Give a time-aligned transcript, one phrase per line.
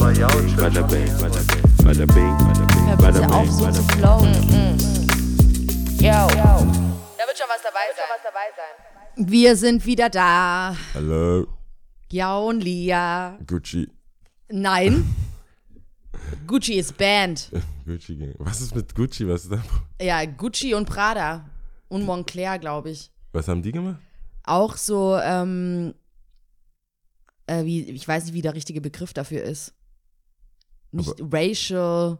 [0.00, 2.36] Bada bing, bada bing,
[2.96, 4.32] bada bing, auf, so zu flowen.
[5.98, 6.08] Yo.
[6.08, 7.86] Da wird schon was dabei
[8.56, 9.28] sein.
[9.28, 10.74] Wir sind wieder da.
[10.94, 11.46] Hallo,
[12.10, 13.38] Ja und Lia.
[13.46, 13.88] Gucci.
[14.48, 15.04] Nein.
[16.46, 17.50] Gucci ist Band.
[17.84, 18.34] Gucci Gang.
[18.38, 19.28] Was ist mit Gucci?
[19.28, 19.62] Was, ist da?
[20.00, 21.44] Ja, Gucci und Prada.
[21.88, 23.10] Und Moncler, glaube ich.
[23.32, 24.00] Was haben die gemacht?
[24.44, 25.92] Auch so, ähm,
[27.46, 29.74] äh, wie, ich weiß nicht, wie der richtige Begriff dafür ist.
[30.92, 32.18] Nicht racial,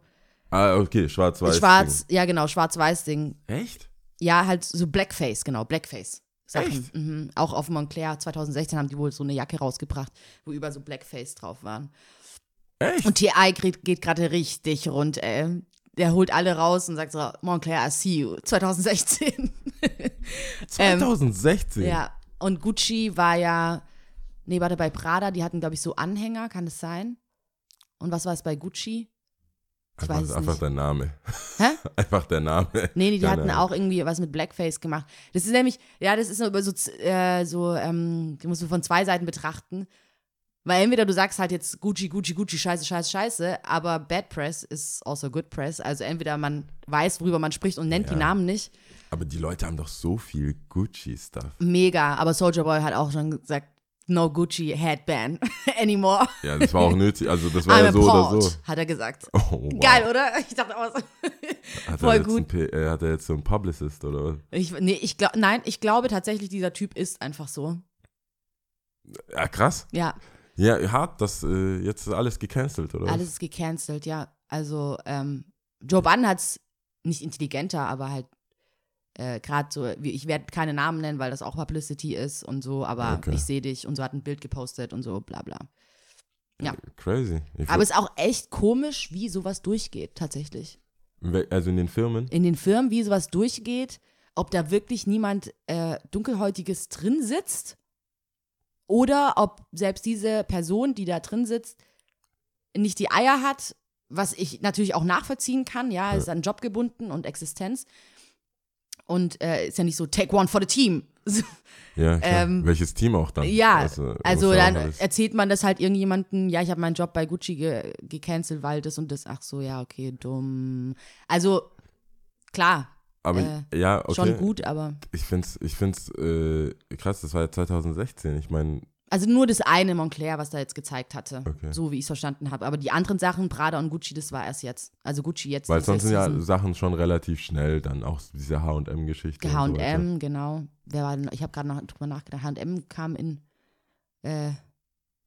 [0.50, 1.58] Ah, okay, schwarz-weiß.
[1.58, 3.36] schwarz, ja genau, schwarz-weiß-Ding.
[3.46, 3.58] Ding.
[3.60, 3.88] Echt?
[4.20, 6.22] Ja, halt so Blackface, genau, Blackface.
[6.46, 6.66] Sachen.
[6.68, 6.94] Echt?
[6.96, 7.30] Mhm.
[7.36, 10.12] Auch auf Moncler 2016 haben die wohl so eine Jacke rausgebracht,
[10.44, 11.90] wo über so Blackface drauf waren.
[12.80, 13.06] Echt?
[13.06, 15.62] Und TI geht, geht gerade richtig rund, ey.
[15.96, 18.36] Der holt alle raus und sagt so, Moncler, I see you.
[18.42, 19.52] 2016.
[20.66, 21.82] 2016?
[21.86, 22.12] ja.
[22.38, 23.82] Und Gucci war ja,
[24.46, 27.16] nee, warte, bei Prada, die hatten, glaube ich, so Anhänger, kann es sein?
[28.00, 29.08] Und was war es bei Gucci?
[29.96, 30.62] Ich Einfach, weiß es einfach nicht.
[30.62, 31.12] der Name.
[31.58, 31.64] Hä?
[31.96, 32.68] Einfach der Name.
[32.72, 35.06] Nee, nee, die Keine hatten auch irgendwie was mit Blackface gemacht.
[35.34, 38.82] Das ist nämlich, ja, das ist über so, äh, so ähm, die musst du von
[38.82, 39.86] zwei Seiten betrachten.
[40.64, 44.62] Weil entweder du sagst halt jetzt Gucci, Gucci, Gucci, scheiße, scheiße, scheiße, aber Bad Press
[44.62, 45.80] ist also Good Press.
[45.80, 48.18] Also entweder man weiß, worüber man spricht und nennt die Ja.
[48.20, 48.72] Namen nicht.
[49.10, 51.56] Aber die Leute haben doch so viel Gucci-Stuff.
[51.58, 52.14] Mega.
[52.14, 53.68] Aber Soldier Boy hat auch schon gesagt,
[54.10, 55.40] no Gucci headband
[55.80, 56.26] anymore.
[56.42, 57.28] Ja, das war auch nötig.
[57.28, 58.50] Also das war I'm ja so oder appalled, so.
[58.64, 59.28] hat er gesagt.
[59.32, 59.80] Oh, wow.
[59.80, 60.32] Geil, oder?
[60.40, 61.96] Ich dachte auch so.
[61.98, 62.36] Voll gut.
[62.38, 64.36] Einen, P- äh, hat er jetzt so einen Publicist oder was?
[64.50, 67.78] Ich, nee, ich glaub, nein, ich glaube tatsächlich, dieser Typ ist einfach so.
[69.32, 69.86] Ja, krass.
[69.92, 70.14] Ja,
[70.56, 73.10] Ja, hart, dass äh, jetzt ist alles gecancelt, oder?
[73.10, 74.32] Alles ist gecancelt, ja.
[74.48, 75.44] Also, ähm,
[75.82, 76.60] Joe Budden hat es
[77.04, 78.26] nicht intelligenter, aber halt
[79.14, 82.84] äh, gerade so, ich werde keine Namen nennen, weil das auch Publicity ist und so,
[82.86, 83.34] aber Okay.
[83.34, 85.58] ich sehe dich und so hat ein Bild gepostet und so, bla bla.
[86.60, 86.74] ja.
[86.96, 87.40] Crazy.
[87.58, 90.78] Ich Aber es ist auch echt komisch, wie sowas durchgeht, tatsächlich.
[91.50, 92.28] Also in den Firmen?
[92.28, 94.00] In den Firmen, wie sowas durchgeht,
[94.34, 97.76] ob da wirklich niemand äh, Dunkelhäutiges drin sitzt
[98.86, 101.78] oder ob selbst diese Person, die da drin sitzt,
[102.76, 103.76] nicht die Eier hat,
[104.08, 105.90] was ich natürlich auch nachvollziehen kann.
[105.90, 107.84] Ja, ist an Job gebunden und Existenz.
[109.10, 111.02] Und äh, ist ja nicht so, take one for the team.
[111.96, 112.18] Ja.
[112.22, 113.44] Ähm, Welches Team auch dann?
[113.44, 117.12] Ja, Also, also dann alles- erzählt man das halt irgendjemanden, ja, ich habe meinen Job
[117.12, 120.94] bei Gucci ge gecancelt, weil das und das, ach so, ja, okay, dumm.
[121.26, 121.62] Also,
[122.52, 122.88] klar,
[123.24, 123.40] Aber
[123.72, 124.14] äh, ja, okay.
[124.14, 124.94] schon gut, aber.
[125.12, 128.38] Ich find's, ich find's äh, krass, das war ja 2016.
[128.38, 128.80] Ich meine,
[129.12, 131.42] Also nur das eine Moncler, was da jetzt gezeigt hatte.
[131.44, 131.72] Okay.
[131.72, 132.64] So wie ich es verstanden habe.
[132.64, 134.92] Aber die anderen Sachen, Prada und Gucci, das war erst jetzt.
[135.02, 135.68] Also Gucci jetzt.
[135.68, 139.48] weil sonst sind ja Sachen schon relativ schnell, dann auch diese H&M-Geschichte.
[139.48, 139.80] und so.
[139.80, 140.62] H&M, genau.
[140.84, 142.44] Wer war denn, ich habe gerade noch drüber nachgedacht.
[142.44, 143.40] H&M kam in
[144.22, 144.52] äh,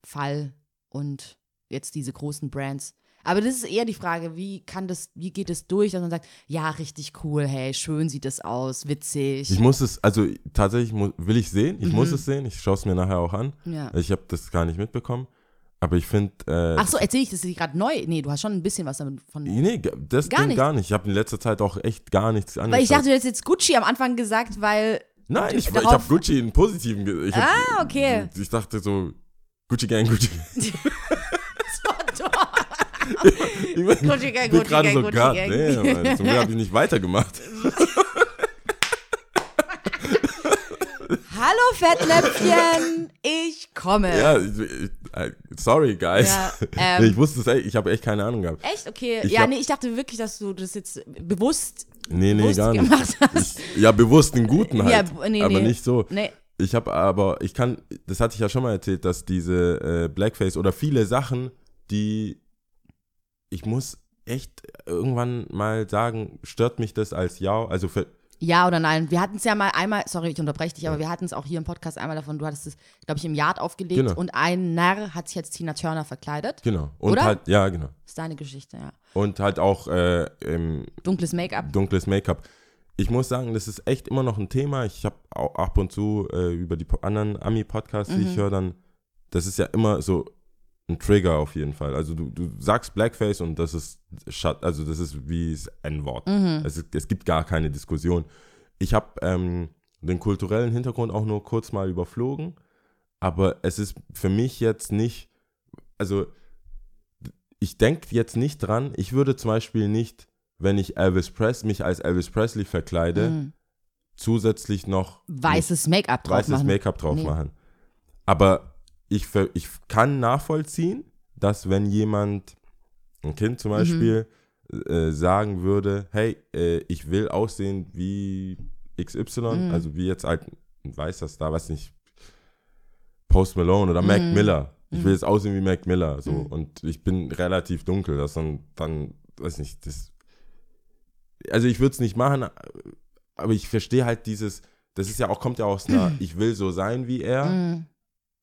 [0.06, 0.54] Fall
[0.88, 2.96] und jetzt diese großen Brands.
[3.24, 6.10] Aber das ist eher die Frage, wie kann das, wie geht es durch, dass man
[6.12, 9.50] sagt, ja, richtig cool, hey, schön sieht es aus, witzig.
[9.50, 11.96] Ich muss es, also tatsächlich mu will ich sehen, ich Mhm.
[11.96, 13.54] muss es sehen, ich schaue es mir nachher auch an.
[13.66, 13.90] ja.
[13.96, 15.28] Ich habe das gar nicht mitbekommen,
[15.80, 17.92] aber ich finde, äh, Ach so, erzähle ich das gerade neu?
[18.08, 19.44] Nee, du hast schon ein bisschen was damit von.
[19.44, 20.58] nee, das Gar nicht.
[20.58, 20.86] gar nicht.
[20.88, 22.74] Ich habe in letzter Zeit auch echt gar nichts angeschaut.
[22.78, 26.04] Weil ich dachte, du hättest jetzt Gucci am Anfang gesagt, weil Nein, ich, ich habe
[26.10, 27.28] Gucci in positiven.
[27.28, 27.44] Ich hab,
[27.80, 28.28] Ah, okay.
[28.38, 29.12] Ich dachte so,
[29.70, 30.46] Gucci Gang, Gucci Gang.
[32.16, 32.33] Ich bin,
[33.76, 35.50] Gucci Gang, bin Gucci gerade Gang, so, Gucci God Gang.
[35.50, 36.18] damn, Mann.
[36.18, 37.42] Zum Glück habe ich nicht weitergemacht.
[41.36, 44.18] Hallo Fettnäpfchen, ich komme.
[44.18, 46.30] Ja, äh, sorry, guys.
[46.30, 48.64] Ja, ähm, ich wusste es echt, ich habe echt keine Ahnung gehabt.
[48.64, 48.88] Echt?
[48.88, 49.22] Okay.
[49.24, 51.88] Ich ja, hab- nee, ich dachte wirklich, dass du das jetzt bewusst.
[52.10, 52.84] Nee, nee, bewusst gar nicht.
[52.84, 53.60] gemacht hast.
[53.60, 55.10] Ich, ja, bewusst den Guten halt.
[55.10, 55.68] Ja, nee, aber nee.
[55.68, 56.06] nicht so.
[56.10, 56.32] Nee.
[56.58, 60.08] Ich habe aber, ich kann, das hatte ich ja schon mal erzählt, dass diese äh,
[60.08, 61.52] Blackface oder viele Sachen,
[61.92, 62.40] die
[63.54, 68.08] ich muss echt irgendwann mal sagen, stört mich das als Ja, also für,
[68.40, 69.12] Ja oder nein?
[69.12, 71.46] Wir hatten es ja mal einmal, sorry, ich unterbreche dich, aber wir hatten es auch
[71.46, 74.14] hier im Podcast einmal davon, du hattest es, glaube ich, im Yard aufgelegt Genau.
[74.16, 76.64] und ein Narr hat sich jetzt Tina Turner verkleidet.
[76.64, 76.90] genau.
[77.00, 77.24] Und Oder?
[77.26, 77.88] halt, ja, genau.
[77.88, 78.92] Das ist deine Geschichte, ja.
[79.14, 81.72] Und halt auch äh, im Dunkles Make-up.
[81.74, 82.44] dunkles Make-up.
[82.96, 84.86] Ich muss sagen, das ist echt immer noch ein Thema.
[84.86, 88.28] Ich habe auch ab und zu äh, über die anderen Ami-Podcasts, die Mhm.
[88.28, 88.76] ich höre, dann,
[89.32, 90.26] das ist ja immer so
[90.90, 91.96] ein Trigger auf jeden Fall.
[91.96, 94.00] Also du, du sagst Blackface und das ist
[94.62, 96.28] also das ist wie das N-Wort.
[96.28, 96.62] Mhm.
[96.66, 98.26] Es, es gibt gar keine Diskussion.
[98.80, 99.70] Ich habe ähm,
[100.02, 102.56] den kulturellen Hintergrund auch nur kurz mal überflogen,
[103.22, 105.30] aber es ist für mich jetzt nicht,
[105.98, 106.28] also
[107.60, 110.28] ich denke jetzt nicht dran, ich würde zum Beispiel nicht,
[110.60, 113.54] wenn ich Elvis Presley, mich als Elvis Presley verkleide, Mhm.
[114.18, 116.68] zusätzlich noch Weißes Make-up drauf weißes machen.
[116.68, 117.24] Make-up drauf Nee.
[117.24, 117.52] machen.
[118.26, 118.73] Aber
[119.16, 121.06] ich, ich kann nachvollziehen,
[121.36, 122.56] dass wenn jemand,
[123.24, 124.28] ein Kind zum Beispiel,
[124.88, 128.58] äh, sagen würde, hey, äh, ich will aussehen wie
[129.02, 130.46] XY, also wie jetzt halt
[130.84, 131.94] ein weißer Star, weiß nicht,
[133.28, 134.76] Post Malone oder Mac Miller.
[134.92, 136.32] Ich will jetzt aussehen wie Mac Miller, so.
[136.50, 140.12] Und ich bin relativ dunkel, das dann, dann, weiß nicht, das,
[141.50, 142.46] also ich würde es nicht machen,
[143.36, 144.62] aber ich verstehe halt dieses,
[144.94, 147.86] das ist ja auch, kommt ja aus einer, ich will so sein wie er Mhm.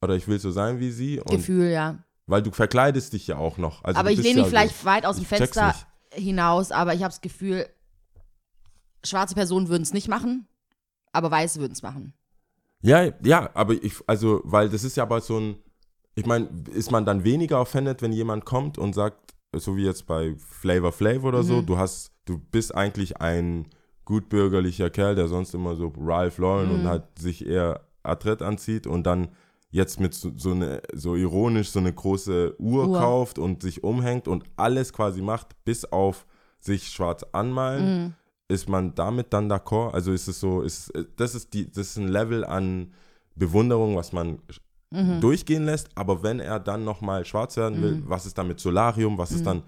[0.02, 1.98] Oder ich will so sein wie sie und Gefühl, ja.
[2.26, 3.84] weil du verkleidest dich ja auch noch.
[3.84, 5.74] Also aber ich lehne ja mich vielleicht so, weit aus dem Fenster
[6.12, 7.66] hinaus, aber ich habe das Gefühl,
[9.04, 10.46] schwarze Personen würden es nicht machen,
[11.12, 12.14] aber weiße würden es machen.
[12.82, 15.56] Ja, ja, aber ich, also, weil das ist ja aber so ein,
[16.14, 20.06] ich meine, ist man dann weniger offended, wenn jemand kommt und sagt, so wie jetzt
[20.06, 21.46] bei Flavor Flav oder Mhm.
[21.46, 23.68] so, du hast, du bist eigentlich ein
[24.06, 26.74] gutbürgerlicher Kerl, der sonst immer so Ralph Lauren Mhm.
[26.74, 29.28] und halt sich eher adrett anzieht und dann
[29.70, 32.92] jetzt mit so, so, eine, so ironisch so eine große Uhr, Uhr.
[32.92, 36.26] kauft und sich umhängt und alles quasi macht, bis auf
[36.60, 38.14] sich schwarz anmalen, Mhm.
[38.48, 39.92] ist man damit dann d'accord?
[39.92, 42.92] Also ist es so, ist, das ist die, das ist ein Level an
[43.36, 44.40] Bewunderung, was man
[44.90, 45.20] Mhm.
[45.20, 49.16] durchgehen lässt, aber wenn er dann nochmal schwarz werden will, was ist dann mit Solarium,
[49.18, 49.36] was Mhm.
[49.36, 49.62] ist dann,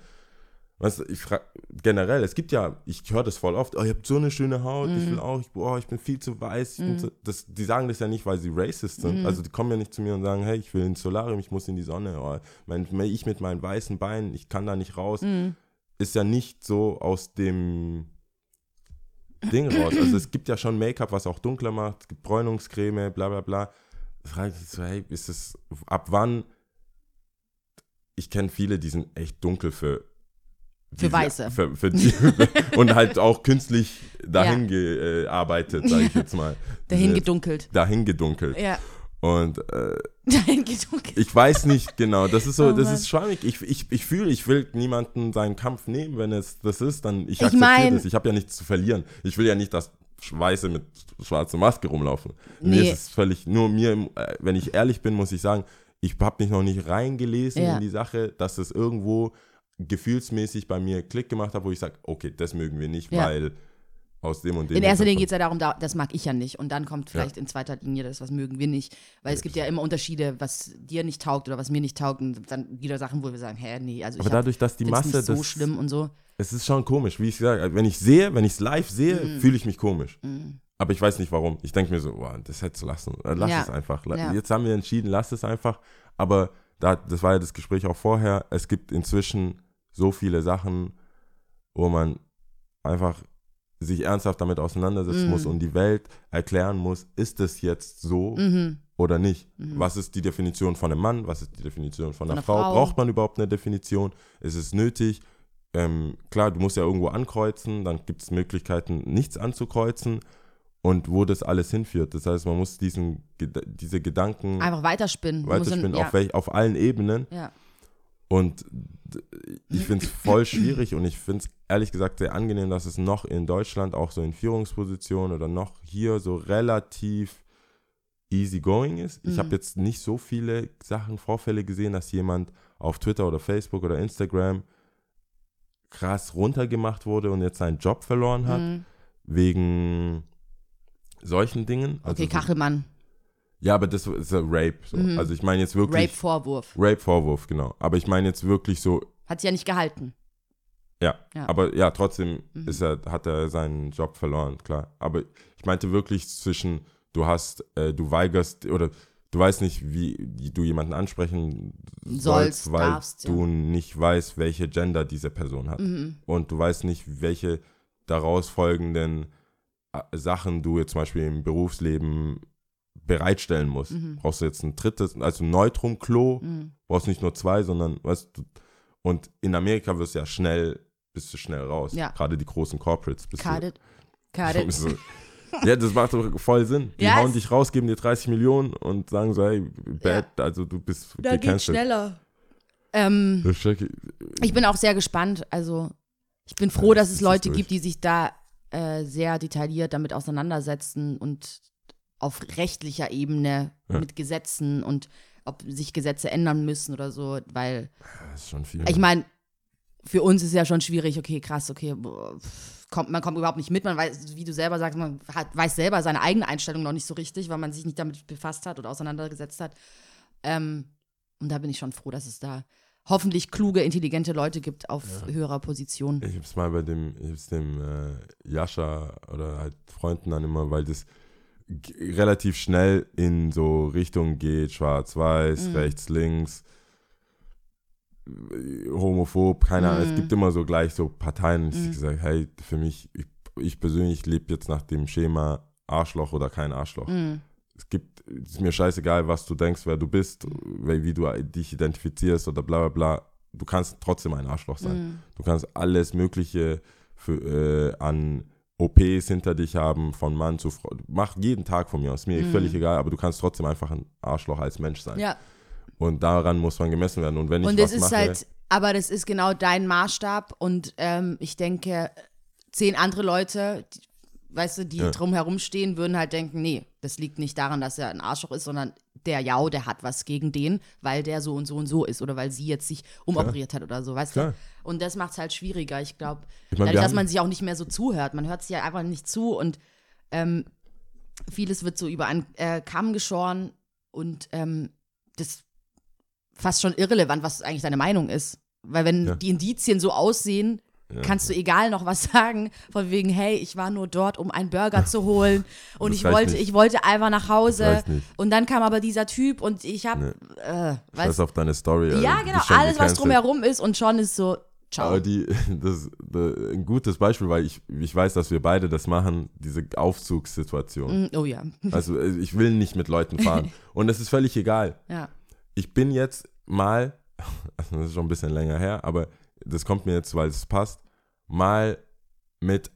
[0.82, 1.44] was, ich frage,
[1.82, 4.62] generell, es gibt ja, ich höre das voll oft, oh, ihr habt so eine schöne
[4.64, 5.11] Haut, ich Mhm.
[5.12, 7.88] will auch, ich, oh, ich bin viel zu weiß, ich bin zu, das, die sagen
[7.88, 9.26] das ja nicht, weil sie racist sind, Mhm.
[9.26, 11.50] also die kommen ja nicht zu mir und sagen, hey, ich will ins Solarium, ich
[11.50, 14.96] muss in die Sonne, oh, mein, ich mit meinen weißen Beinen, ich kann da nicht
[14.96, 15.55] raus, Mhm.
[15.99, 18.06] ist ja nicht so aus dem
[19.52, 19.94] Ding raus.
[19.96, 23.40] Also es gibt ja schon Make-up, was auch dunkler macht, es gibt Bräunungscreme, bla bla
[23.40, 23.70] bla.
[24.25, 25.56] Frage ich so, hey, ist es,
[25.87, 26.44] ab wann,
[28.14, 30.05] ich kenne viele, die sind echt dunkel für
[30.96, 31.50] Für Weiße.
[31.50, 32.12] Für, für die,
[32.76, 36.56] und halt auch künstlich dahin gearbeitet, sage ich jetzt mal.
[36.88, 37.68] Dahin gedunkelt.
[37.72, 38.58] Dahin gedunkelt.
[38.58, 38.78] Ja.
[39.20, 39.96] Und äh,
[40.26, 41.16] Dahin gedunkelt.
[41.16, 43.44] ich weiß nicht genau, das ist so, Oh das ist schwammig.
[43.44, 47.22] Ich, ich, ich fühle, ich will niemanden seinen Kampf nehmen, wenn es das ist, dann
[47.22, 48.04] ich Ich akzeptiere mein- das.
[48.04, 49.04] Ich habe ja nichts zu verlieren.
[49.22, 49.90] Ich will ja nicht, dass
[50.30, 50.82] Weiße mit
[51.22, 52.32] schwarzer Maske rumlaufen.
[52.60, 52.76] Nee.
[52.76, 55.64] Mir ist es völlig, nur mir, äh, wenn ich ehrlich bin, muss ich sagen,
[56.00, 57.74] ich habe mich noch nicht reingelesen Ja.
[57.76, 59.32] in die Sache, dass es irgendwo
[59.88, 63.25] gefühlsmäßig bei mir Klick gemacht hat, wo ich sage, okay, das mögen wir nicht, Ja.
[63.26, 63.52] weil
[64.20, 64.76] aus dem und dem.
[64.76, 66.58] In erster Linie geht es ja darum, da, das mag ich ja nicht.
[66.61, 68.96] Und dann kommt vielleicht in zweiter Linie das, was mögen wir nicht.
[69.25, 72.20] Weil es gibt ja immer Unterschiede, was dir nicht taugt oder was mir nicht taugt.
[72.20, 74.84] Und dann wieder Sachen, wo wir sagen, hä, nee, also Aber hab- dadurch, dass die
[74.84, 76.08] Masse nicht so das- schlimm und so.
[76.38, 77.75] Es ist schon komisch, wie ich sage.
[77.75, 79.40] Wenn ich sehe, wenn ich es live sehe, Mhm.
[79.40, 80.19] fühle ich mich komisch.
[80.79, 81.58] Aber ich weiß nicht warum.
[81.62, 83.14] Ich denke mir so, wow, das hättest du lassen.
[83.25, 83.62] Äh, Lass Ja.
[83.62, 84.06] es einfach.
[84.06, 84.32] Ja.
[84.32, 85.81] Jetzt haben wir entschieden, lass es einfach.
[86.17, 88.46] Aber da, das war ja das Gespräch auch vorher.
[88.50, 89.61] Es gibt inzwischen
[89.92, 90.92] so viele Sachen,
[91.74, 92.18] wo man
[92.82, 93.22] einfach
[93.80, 95.30] sich ernsthaft damit auseinandersetzen Mhm.
[95.30, 98.78] muss und die Welt erklären muss, ist es jetzt so Mhm.
[98.96, 99.48] oder nicht?
[99.58, 101.26] Was ist die Definition von einem Mann?
[101.26, 102.58] Was ist die Definition von einer, einer Frau?
[102.62, 102.72] Frau.
[102.74, 104.12] Braucht man überhaupt eine Definition?
[104.40, 105.20] Ist es nötig?
[105.74, 110.20] Ähm, klar, du musst ja irgendwo ankreuzen, dann gibt es Möglichkeiten, nichts anzukreuzen
[110.82, 112.14] und wo das alles hinführt.
[112.14, 115.46] Das heißt, man muss diesen, diese Gedanken Einfach weiterspinnen.
[115.46, 116.06] Weiterspinnen, ja.
[116.06, 117.26] auf, welch, auf allen Ebenen.
[117.30, 117.50] ja.
[118.32, 118.64] Und
[119.69, 122.96] ich finde es voll schwierig und ich finde es ehrlich gesagt sehr angenehm, dass es
[122.96, 127.44] noch in Deutschland auch so in Führungspositionen oder noch hier so relativ
[128.31, 129.20] easy going ist.
[129.23, 129.38] Ich Mhm.
[129.38, 133.98] habe jetzt nicht so viele Sachen, Vorfälle gesehen, dass jemand auf Twitter oder Facebook oder
[133.98, 134.62] Instagram
[135.91, 138.84] krass runtergemacht wurde und jetzt seinen Job verloren hat Mhm.
[139.24, 140.22] wegen
[141.20, 142.01] solchen Dingen.
[142.03, 142.86] Also Okay, Kachelmann.
[143.62, 144.78] Ja, aber das ist ja Rape.
[144.84, 144.96] So.
[144.96, 145.19] Mhm.
[145.19, 146.74] Also ich meine jetzt wirklich Rape-Vorwurf.
[146.76, 147.74] Rape-Vorwurf, genau.
[147.78, 150.12] Aber ich meine jetzt wirklich so Hat sie ja nicht gehalten.
[151.00, 151.48] Ja, Ja.
[151.48, 152.69] aber ja, trotzdem Mhm.
[152.69, 154.92] ist er, hat er seinen Job verloren, klar.
[154.98, 155.20] Aber
[155.56, 158.90] ich meinte wirklich zwischen, du hast, äh, du weigerst oder
[159.31, 160.16] du weißt nicht, wie,
[160.52, 161.72] du jemanden ansprechen
[162.04, 162.24] sollst,
[162.64, 163.31] Sollst, weil darfst, ja.
[163.31, 165.81] du nicht weißt, welche Gender diese Person hat.
[165.81, 166.16] Mhm.
[166.26, 167.60] Und du weißt nicht, welche
[168.06, 169.26] daraus folgenden
[169.92, 172.40] äh, Sachen du jetzt zum Beispiel im Berufsleben
[173.06, 173.92] bereitstellen musst.
[173.92, 174.16] Mhm.
[174.16, 176.72] Brauchst du jetzt ein drittes, also ein Neutrum-Klo, Mhm.
[176.88, 178.42] brauchst nicht nur zwei, sondern weißt du,
[179.02, 180.80] und in Amerika wirst du ja schnell,
[181.12, 181.92] bist du schnell raus.
[181.94, 182.10] Ja.
[182.10, 183.26] Gerade die großen Corporates.
[183.26, 183.76] Bist Carded.
[183.76, 183.80] Du,
[184.32, 184.66] Carded.
[184.66, 184.96] bist du,
[185.66, 186.92] ja, das macht doch voll Sinn.
[186.98, 189.60] Die Ja, hauen dich raus, geben dir 30 Millionen und sagen so, hey,
[190.00, 191.76] bad, also du bist Da geht's gecancelt.
[191.76, 192.18] schneller.
[192.94, 193.42] Ähm,
[194.42, 195.42] ich bin auch sehr gespannt.
[195.50, 195.90] Also,
[196.46, 197.56] ich bin froh, dass es Leute durch.
[197.58, 198.32] gibt, die sich da
[198.70, 201.60] äh, sehr detailliert damit auseinandersetzen und
[202.22, 203.98] auf rechtlicher Ebene Ja.
[203.98, 205.08] mit Gesetzen und
[205.44, 207.91] ob sich Gesetze ändern müssen oder so, weil
[208.32, 208.88] Das ist schon viel.
[208.88, 209.24] ich meine,
[210.05, 211.94] für uns ist ja schon schwierig, okay, krass, okay,
[212.91, 215.76] kommt, man kommt überhaupt nicht mit, man weiß, wie du selber sagst, man hat, weiß
[215.76, 218.79] selber seine eigene Einstellung noch nicht so richtig, weil man sich nicht damit befasst hat
[218.79, 219.74] oder auseinandergesetzt hat.
[220.43, 220.84] Ähm,
[221.41, 222.64] und da bin ich schon froh, dass es da
[223.05, 226.20] hoffentlich kluge, intelligente Leute gibt auf höherer Position.
[226.22, 228.14] Ich hab's mal bei dem, ich hab's dem äh,
[228.48, 231.05] Jascha oder halt Freunden dann immer, weil das
[232.00, 235.76] relativ schnell in so Richtung geht, schwarz-weiß, Mhm.
[235.76, 236.64] rechts, links,
[238.91, 240.02] homophob, keine Ahnung.
[240.05, 240.17] Es Mhm.
[240.17, 241.69] gibt immer so gleich so Parteien.
[241.70, 241.91] Ich Mhm.
[241.91, 243.26] gesagt, hey, für mich, ich,
[243.58, 247.08] ich persönlich lebe jetzt nach dem Schema Arschloch oder kein Arschloch.
[247.08, 247.41] Mm,
[247.74, 251.72] Es gibt, es ist mir scheißegal, was du denkst, wer du bist, wie du dich
[251.72, 253.22] identifizierst oder bla bla bla.
[253.52, 254.98] Du kannst trotzdem ein Arschloch sein.
[254.98, 256.81] mm, Du kannst alles Mögliche
[257.14, 258.44] für, äh, an
[258.84, 260.91] OPs hinter dich haben, von Mann zu Frau.
[261.08, 262.51] Mach jeden Tag von mir aus, mir Mhm.
[262.53, 265.19] völlig egal, aber du kannst trotzdem einfach ein Arschloch als Mensch sein.
[265.19, 265.36] ja.
[265.98, 267.36] Und daran muss man gemessen werden.
[267.36, 270.53] Und wenn ich Und was das ist mache, halt, aber das ist genau dein Maßstab
[270.58, 272.10] und ähm, ich denke,
[272.72, 274.01] zehn andere Leute, die,
[274.56, 275.10] weißt du, die Ja.
[275.10, 278.65] drumherum stehen, würden halt denken, nee, das liegt nicht daran, dass er ein Arschloch ist,
[278.65, 278.94] sondern
[279.26, 282.22] der Jau, der hat was gegen den, weil der so und so und so ist
[282.22, 284.50] oder weil sie jetzt sich umoperiert hat oder so, weißt Klar.
[284.52, 284.55] du?
[284.88, 286.00] Und das macht es halt schwieriger.
[286.00, 288.34] Ich glaube, Ich mein, dadurch, dass man sich auch nicht mehr so zuhört.
[288.34, 289.79] Man hört sich ja einfach nicht zu und
[290.31, 290.64] ähm,
[291.50, 293.72] vieles wird so über einen äh, Kamm geschoren
[294.10, 294.91] und ähm,
[295.36, 295.64] das
[296.55, 298.58] fast schon irrelevant, was eigentlich deine Meinung ist.
[298.82, 299.34] Weil wenn Ja.
[299.36, 300.81] die Indizien so aussehen,
[301.14, 301.20] Ja.
[301.22, 304.70] kannst du egal noch was sagen, von wegen, hey, ich war nur dort, um einen
[304.70, 305.64] Burger zu holen
[305.98, 306.62] und Das ich wollte, nicht.
[306.62, 308.02] ich wollte einfach nach Hause
[308.36, 310.62] und dann kam aber dieser Typ und ich habe, Nee.
[310.62, 312.08] äh, weißt, auf deine Story.
[312.22, 314.56] ja die genau, alles was drumherum ist und schon ist so,
[314.90, 315.08] ciao.
[315.08, 319.06] Aber die, das, das, ein gutes Beispiel, weil ich, ich weiß, dass wir beide das
[319.06, 321.24] machen, diese Aufzugssituation.
[321.32, 323.72] Mm, oh ja, Also äh, ich will nicht mit Leuten fahren.
[323.94, 324.96] Und es ist völlig egal.
[325.08, 325.28] ja.
[325.74, 327.19] ich bin jetzt mal,
[327.76, 329.26] also das ist schon ein bisschen länger her, aber
[329.66, 331.00] das kommt mir jetzt, weil es passt,
[331.46, 331.98] mal
[332.60, 332.90] mit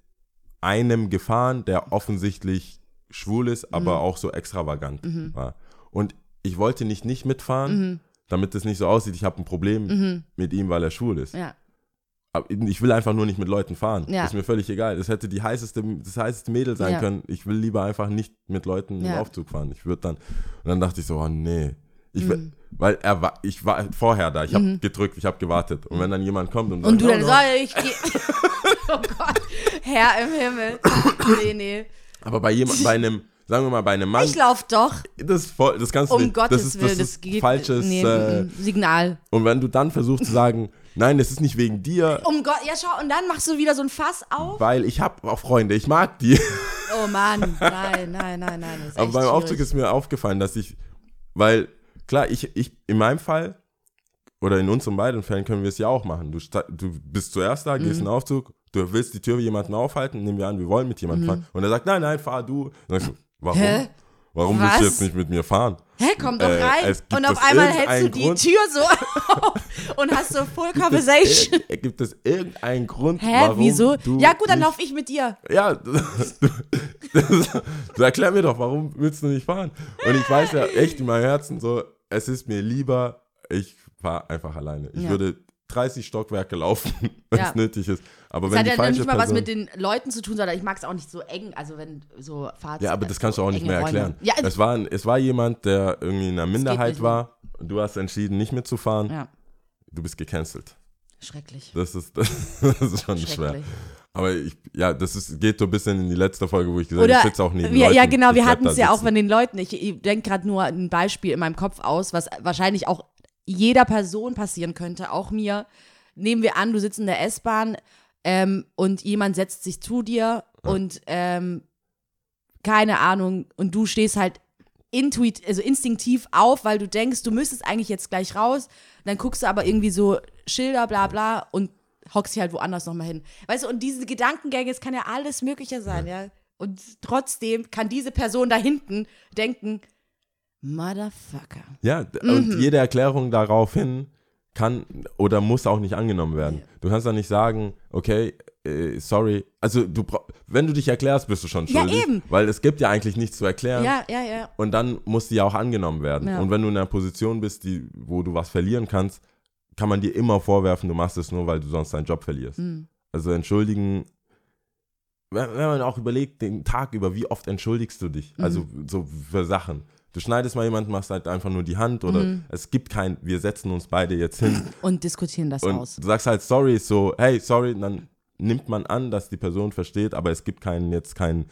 [0.60, 2.80] einem gefahren, der offensichtlich
[3.10, 4.00] schwul ist, aber Mhm.
[4.00, 5.00] auch so extravagant
[5.34, 5.54] war.
[5.90, 8.00] Und ich wollte nicht nicht mitfahren, Mhm.
[8.28, 10.24] damit es nicht so aussieht, ich habe ein Problem Mhm.
[10.36, 11.34] mit ihm, weil er schwul ist.
[11.34, 11.54] Ja.
[12.32, 14.04] Aber ich will einfach nur nicht mit Leuten fahren.
[14.08, 14.22] Ja.
[14.22, 14.96] Das ist mir völlig egal.
[14.96, 17.00] Das hätte die heißeste, das heißeste Mädel sein Ja.
[17.00, 17.22] können.
[17.28, 19.12] Ich will lieber einfach nicht mit Leuten im.
[19.12, 19.72] Aufzug fahren.
[19.72, 20.20] Ich würde dann, und
[20.66, 21.74] dann dachte ich so, oh nee.
[22.12, 22.52] Ich, will- Mhm.
[22.78, 25.86] Weil er war, ich war vorher da, ich habe gedrückt, ich habe gewartet.
[25.86, 28.18] Und wenn dann jemand kommt und, Und sagt, du dann "Oh, so, no." ich geh.
[28.88, 29.40] oh Gott,
[29.82, 30.78] Herr im Himmel.
[31.44, 31.86] Nee, nee.
[32.22, 34.92] Aber bei jemand, bei einem, sagen wir mal, bei einem Mann, Ich lauf doch.
[35.16, 36.34] das, voll, das kannst du Um nicht.
[36.34, 37.40] Gottes das ist, Willen, das das geht.
[37.40, 37.84] falsches.
[37.86, 39.18] nee, äh, Signal.
[39.30, 42.60] und wenn du dann versuchst zu sagen, nein, das ist nicht wegen dir, Um Gott,
[42.66, 44.60] ja schau, und dann machst du wieder so ein Fass auf.
[44.60, 46.38] weil ich habe auch Freunde, ich mag die.
[47.02, 48.92] Oh Mann, nein, nein, nein, nein.
[48.96, 49.60] Aber beim Aufzug schwierig.
[49.62, 50.76] ist mir aufgefallen, dass ich,
[51.34, 51.68] weil,
[52.06, 53.60] klar, ich, ich, in meinem Fall,
[54.40, 56.30] oder in unseren beiden Fällen können wir es ja auch machen.
[56.30, 57.84] Du, du bist zuerst da, Mhm.
[57.84, 60.88] gehst in den Aufzug, du willst die Tür jemanden aufhalten, nehmen wir an, wir wollen
[60.88, 61.46] mit jemandem fahren.
[61.52, 62.70] Und er sagt, nein, nein, fahr du.
[62.88, 63.58] Dann sag ich so, warum?
[63.58, 63.64] Mhm.
[63.64, 63.88] Hä?
[64.34, 64.88] Warum willst du Was?
[64.90, 65.78] jetzt nicht mit mir fahren?
[65.98, 66.84] Hä, komm doch Äh, rein.
[66.84, 68.42] es gibt Und auf es einmal hältst du die Grund?
[68.42, 71.58] Tür so auf und hast so Full Conversation.
[71.68, 73.96] Ir- Gibt es irgendeinen Grund, Hä, warum wieso?
[73.96, 75.38] du Ja gut, dann nicht lauf ich mit dir.
[75.48, 75.98] Ja, du,
[77.94, 79.70] du erklär mir doch, warum willst du nicht fahren?
[80.06, 84.28] Und ich weiß ja echt in meinem Herzen so, es ist mir lieber, ich fahre
[84.30, 84.90] einfach alleine.
[84.94, 85.10] Ich Ja.
[85.10, 85.36] würde
[85.68, 86.92] 30 Stockwerke laufen,
[87.30, 87.52] wenn es Ja.
[87.54, 88.02] nötig ist.
[88.30, 90.22] Aber Das wenn hat die ja falsche nicht mal was Person, mit den Leuten zu
[90.22, 91.54] tun, sondern ich mag es auch nicht so eng.
[91.54, 92.82] Also wenn so Fahrt.
[92.82, 93.98] Ja, aber das kannst du auch nicht mehr Räume.
[93.98, 94.16] erklären.
[94.20, 97.38] Ja, es, war, ein- es war jemand, der irgendwie in einer Minderheit war.
[97.58, 99.10] Und du hast entschieden, nicht mitzufahren.
[99.10, 99.28] ja,
[99.90, 100.76] Du bist gecancelt.
[101.20, 101.72] schrecklich.
[101.74, 102.28] Das ist, das,
[102.82, 103.62] ist schon schwer.
[104.16, 106.88] Aber ich, ja, das ist, geht so ein bisschen in die letzte Folge, wo ich
[106.88, 107.96] gesagt habe, ich sitze auch neben wir, Leuten.
[107.96, 109.58] ja, genau, wir hatten es ja auch von den Leuten.
[109.58, 113.04] Ich, ich denke gerade nur ein Beispiel in meinem Kopf aus, was wahrscheinlich auch
[113.44, 115.66] jeder Person passieren könnte, auch mir.
[116.14, 117.76] Nehmen wir an, du sitzt in der S-Bahn
[118.24, 121.62] ähm, und jemand setzt sich zu dir und ähm,
[122.64, 124.40] keine Ahnung, und du stehst halt
[124.90, 128.68] intuit, also instinktiv auf, weil du denkst, du müsstest eigentlich jetzt gleich raus.
[129.04, 131.70] Dann guckst du aber irgendwie so Schilder, bla bla und
[132.14, 133.22] hockst dich halt woanders nochmal hin.
[133.46, 136.26] Weißt du, und diese Gedankengänge, es kann ja alles Mögliche sein, ja.
[136.58, 139.80] Und trotzdem kann diese Person da hinten denken,
[140.62, 141.64] Motherfucker.
[141.82, 142.30] Ja, Mhm.
[142.30, 144.06] und jede Erklärung daraufhin
[144.54, 144.86] kann
[145.18, 146.62] oder muss auch nicht angenommen werden.
[146.80, 148.32] Du kannst dann nicht sagen, okay,
[148.64, 149.44] äh, sorry.
[149.60, 150.02] Also du
[150.46, 152.02] wenn du dich erklärst, bist du schon Ja, schuldig.
[152.02, 152.22] eben.
[152.30, 153.84] Weil es gibt ja eigentlich nichts zu erklären.
[153.84, 154.48] Ja, ja, ja.
[154.56, 156.26] Und dann muss die ja auch angenommen werden.
[156.28, 156.40] Ja.
[156.40, 159.22] Und wenn du in einer Position bist, die, wo du was verlieren kannst,
[159.76, 162.58] kann man dir immer vorwerfen, du machst es nur, weil du sonst deinen Job verlierst.
[162.58, 162.88] Mhm.
[163.12, 164.06] Also entschuldigen,
[165.30, 168.34] wenn, wenn man auch überlegt, den Tag über, wie oft entschuldigst du dich?
[168.38, 168.88] Also Mhm.
[168.88, 169.82] so für Sachen.
[170.12, 172.44] Du schneidest mal jemanden, machst halt einfach nur die Hand oder Mhm.
[172.48, 175.96] es gibt kein, wir setzen uns beide jetzt hin Und diskutieren das und aus.
[175.96, 180.14] du sagst halt sorry, so, hey, sorry, dann nimmt man an, dass die Person versteht,
[180.14, 181.46] aber es gibt keinen, jetzt keinen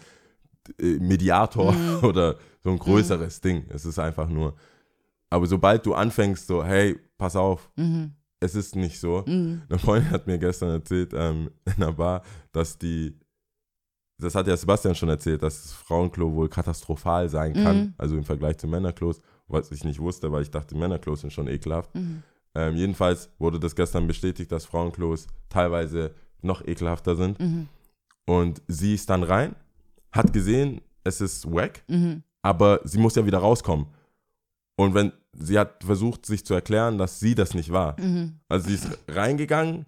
[0.80, 1.78] äh, Mediator Mhm.
[2.08, 3.64] oder so ein größeres Ding.
[3.68, 4.54] Es ist einfach nur,
[5.30, 8.12] aber sobald du anfängst, so, hey, pass auf, Mhm.
[8.40, 9.24] es ist nicht so.
[9.26, 9.62] Mhm.
[9.68, 13.18] Eine Freundin hat mir gestern erzählt ähm, in einer Bar, dass die,
[14.20, 17.94] das hat ja Sebastian schon erzählt, dass das Frauenklo wohl katastrophal sein kann, Mhm.
[17.98, 21.48] also im Vergleich zu Männerklos, was ich nicht wusste, weil ich dachte, Männerklos sind schon
[21.48, 21.94] ekelhaft.
[21.94, 22.22] Mhm.
[22.54, 27.40] Ähm, jedenfalls wurde das gestern bestätigt, dass Frauenklos teilweise noch ekelhafter sind.
[27.40, 27.68] Mhm.
[28.26, 29.56] Und sie ist dann rein,
[30.12, 32.22] hat gesehen, es ist wack, Mhm.
[32.42, 33.86] aber sie muss ja wieder rauskommen.
[34.76, 37.98] Und wenn sie hat versucht, sich zu erklären, dass sie das nicht war.
[38.00, 38.40] Mhm.
[38.48, 39.86] Also sie ist reingegangen,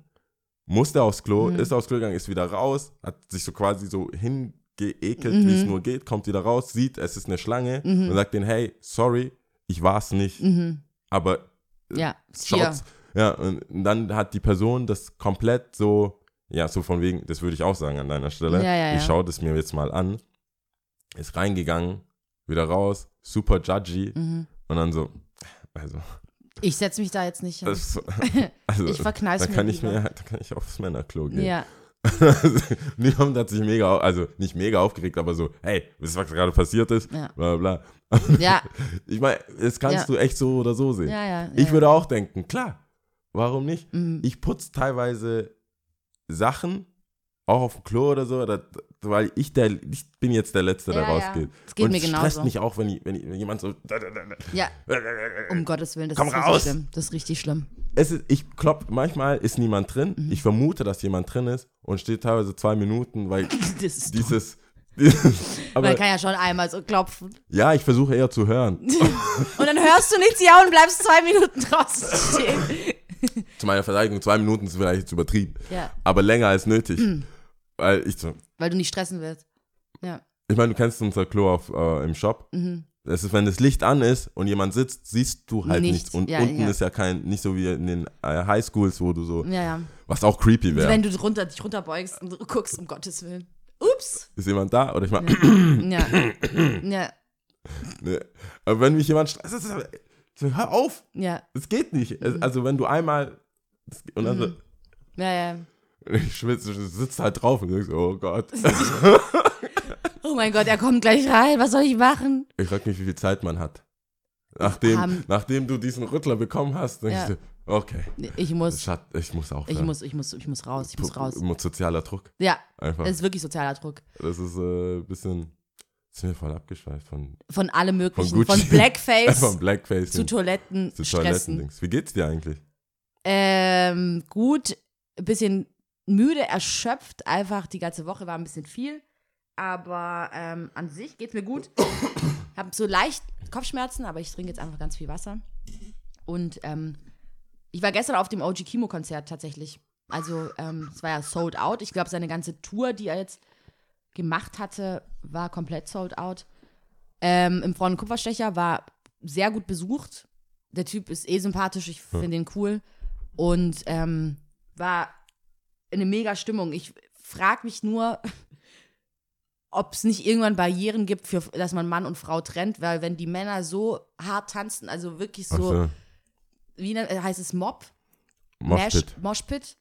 [0.66, 1.58] musste aufs Klo, Mhm.
[1.60, 5.46] ist aufs Klo gegangen, ist wieder raus, hat sich so quasi so hingeekelt, Mhm.
[5.46, 8.08] wie es nur geht, kommt wieder raus, sieht, es ist eine Schlange Mhm.
[8.10, 9.32] und sagt denen, hey, sorry,
[9.68, 10.82] ich war's nicht, Mhm.
[11.10, 11.50] aber
[11.94, 12.58] Ja, ist hier.
[12.64, 12.84] schaut's.
[13.14, 17.54] Ja, und dann hat die Person das komplett so, ja, so von wegen, das würde
[17.54, 18.58] ich auch sagen an deiner Stelle.
[18.62, 19.06] Ja, ja, Ich ja.
[19.06, 20.18] schaue das mir jetzt mal an.
[21.16, 22.02] Ist reingegangen,
[22.46, 24.46] wieder raus, super judgy Mhm.
[24.68, 25.10] Und dann so,
[25.74, 25.98] also,
[26.60, 27.68] Ich setze mich da jetzt nicht hin.
[27.68, 27.98] das,
[28.66, 29.92] also Ich verkneiß da mir kann ich lieber.
[29.94, 31.44] mir, da kann ich aufs Männerklo gehen.
[31.44, 31.64] Ja.
[32.96, 36.52] Niemand hat sich mega, also nicht mega aufgeregt, aber so, hey, wisst ihr, was gerade
[36.52, 37.10] passiert ist?
[37.12, 37.28] Ja.
[37.34, 37.82] Bla bla.
[38.38, 38.62] Ja,
[39.06, 40.04] Ich meine, das kannst Ja.
[40.06, 41.08] du echt so oder so sehen.
[41.08, 41.50] ja, ja.
[41.56, 42.86] Ich würde auch denken, klar,
[43.32, 43.92] warum nicht?
[43.92, 44.20] Mhm.
[44.24, 45.56] Ich putze teilweise
[46.28, 46.86] Sachen,
[47.46, 48.62] auch auf dem Klo oder so, oder,
[49.08, 51.14] weil ich, der, ich bin jetzt der Letzte, der Ja, ja.
[51.28, 51.50] rausgeht.
[51.66, 52.44] Es geht Und mir es stresst genauso.
[52.44, 53.74] mich auch, wenn, ich, wenn, ich, wenn jemand so.
[54.52, 54.68] Ja,
[55.50, 56.54] um Gottes Willen, das Komm ist raus.
[56.56, 56.88] richtig schlimm.
[56.92, 57.66] Das ist richtig schlimm.
[57.94, 60.14] Es ist, ich klopp, manchmal ist niemand drin.
[60.18, 60.32] Mhm.
[60.32, 63.48] Ich vermute, dass jemand drin ist und steht teilweise zwei Minuten, weil
[63.82, 64.58] Das dieses.
[65.74, 67.34] aber Man kann ja schon einmal so klopfen.
[67.50, 68.78] ja, ich versuche eher zu hören.
[69.58, 72.94] Und dann hörst du nichts, ja, und bleibst zwei Minuten draußen stehen.
[73.58, 75.52] Zu meiner Verteidigung, zwei Minuten ist vielleicht zu übertrieben.
[75.70, 76.98] Ja, Aber länger als nötig.
[77.76, 78.32] Weil ich so.
[78.58, 79.46] Weil du nicht stressen willst.
[80.02, 80.20] Ja.
[80.48, 82.48] Ich meine, du kennst unser Klo auf, äh, im Shop.
[82.52, 82.84] Mhm.
[83.08, 85.96] Es ist, wenn das Licht an ist und jemand sitzt, siehst du halt Nichts.
[85.98, 86.14] nichts.
[86.14, 86.68] Und Ja, unten ja.
[86.68, 90.24] ist ja kein, nicht so wie in den äh, Highschools, wo du so, Ja, was
[90.24, 90.88] auch creepy Also wäre.
[90.88, 93.46] wenn du runter, dich runterbeugst und guckst, um Gottes Willen.
[93.78, 94.30] Ups.
[94.34, 94.92] Ist jemand da?
[94.94, 95.22] Oder ich mach,
[95.88, 96.06] Ja.
[96.82, 97.10] ja.
[98.02, 98.20] ne.
[98.64, 99.66] Aber wenn mich jemand stresst,
[100.40, 101.42] hör auf, Ja.
[101.54, 102.12] es geht nicht.
[102.22, 103.38] Es, also wenn du einmal,
[104.14, 104.46] und dann so,
[105.16, 105.56] Ja, ja.
[106.10, 108.50] Ich schwitze, sitzt halt drauf und denkst, oh Gott.
[110.28, 111.60] Oh mein Gott, er kommt gleich rein.
[111.60, 112.46] Was soll ich machen?
[112.56, 113.84] Ich frag mich, wie viel Zeit man hat.
[114.58, 117.28] Nachdem, nachdem du diesen Rüttler bekommen hast, denkst Ja.
[117.28, 118.02] du, okay,
[118.36, 119.68] Ich muss, Schat, ich muss auch.
[119.68, 120.88] ich muss, ich muss, ich muss raus.
[120.92, 121.34] Ich muss raus.
[121.58, 122.32] Sozialer Druck.
[122.40, 123.04] Ja, Einfach.
[123.04, 124.02] das ist wirklich sozialer Druck.
[124.18, 125.52] Das ist äh, ein bisschen.
[126.12, 128.28] Das ist mir voll abgeschweift von, Von allem möglichen.
[128.36, 128.68] Von Von, Gucci.
[128.70, 131.04] Blackface von Blackface zu Toiletten zu.
[131.04, 131.80] Toilettendings.
[131.82, 132.58] Wie geht's dir eigentlich?
[133.24, 134.76] Ähm, gut,
[135.18, 135.66] ein bisschen
[136.06, 137.26] müde, erschöpft.
[137.26, 139.02] Einfach die ganze Woche war ein bisschen viel.
[139.56, 141.70] Aber ähm, an sich geht's mir gut.
[142.56, 145.38] Hab so leicht Kopfschmerzen, aber ich trinke jetzt einfach ganz viel Wasser.
[146.24, 146.96] Und ähm,
[147.70, 149.80] ich war gestern auf dem OG Kimo-Konzert tatsächlich.
[150.08, 151.82] Also, ähm, es war ja sold out.
[151.82, 153.40] Ich glaube, seine ganze Tour, die er jetzt
[154.14, 156.46] gemacht hatte, war komplett sold out.
[157.20, 158.86] Ähm, Im Frauen Kupferstecher war
[159.22, 160.28] sehr gut besucht.
[160.70, 162.80] Der Typ ist eh sympathisch, ich finde ihn cool.
[163.36, 164.36] Und ähm,
[164.76, 165.08] war
[165.92, 166.72] eine mega Stimmung.
[166.72, 168.20] Ich frage mich nur,
[169.70, 173.16] ob es nicht irgendwann Barrieren gibt, für, dass man Mann und Frau trennt, weil wenn
[173.16, 175.88] die Männer so hart tanzen, also wirklich so, so,
[176.76, 177.84] wie nennt- äh, heißt es Mob?
[178.60, 179.14] Moshpit.
[179.20, 179.76] Moshpit?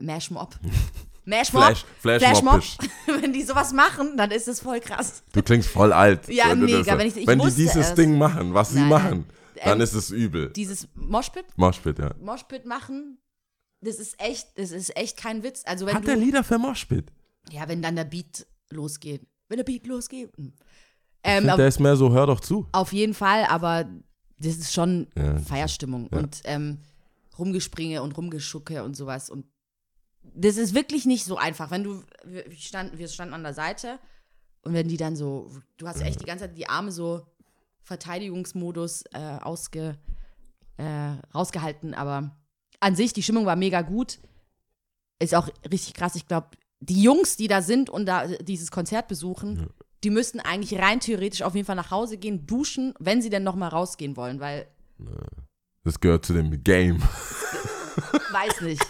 [0.00, 0.54] Mash Mob.
[1.24, 1.62] Mash Mob.
[1.64, 2.62] Flash, Flash, Flash Mob.
[3.22, 5.22] Wenn die sowas machen, dann ist es voll krass.
[5.32, 6.28] Du klingst voll alt.
[6.28, 7.94] Ja, wenn mega, das wenn ich- ich wenn die dieses es.
[7.94, 9.64] Ding machen, was sie Nein, machen, nein.
[9.64, 10.50] dann Ähm, ist es übel.
[10.50, 12.14] Dieses Moshpit, Moshpit, ja.
[12.20, 13.18] Moshpit machen,
[13.80, 15.62] das ist echt, das ist echt kein Witz.
[15.66, 17.12] Also wenn Hat du, der Lieder für Moshpit?
[17.50, 19.26] ja, wenn dann der Beat losgeht.
[19.48, 20.30] Wenn der Beat losgeht.
[20.36, 20.52] hm.
[21.24, 22.66] Ähm, find, auf, der ist mehr so, hör doch zu.
[22.72, 23.88] auf jeden Fall, aber
[24.38, 26.18] das ist schon Ja, Feierstimmung ja.
[26.18, 26.78] und ähm,
[27.38, 29.28] Rumgespringe und Rumgeschucke und sowas.
[29.28, 29.44] Und
[30.22, 31.70] das ist wirklich nicht so einfach.
[31.72, 33.98] Wenn du, wir wir standen, wir standen an der Seite
[34.62, 37.26] und wenn die dann so, du hast echt die ganze Zeit die Arme so
[37.82, 39.98] Verteidigungsmodus äh, ausge,
[40.76, 42.30] äh, rausgehalten, aber
[42.80, 44.18] an sich, die Stimmung war mega gut.
[45.20, 46.14] Ist auch richtig krass.
[46.14, 46.48] Ich glaube,
[46.80, 49.68] die Jungs, die da sind und da dieses Konzert besuchen,
[50.04, 53.42] die müssten eigentlich rein theoretisch auf jeden Fall nach Hause gehen, duschen, wenn sie denn
[53.42, 54.68] noch mal rausgehen wollen, weil
[55.84, 57.02] Das gehört zu dem Game.
[58.32, 58.86] weiß nicht.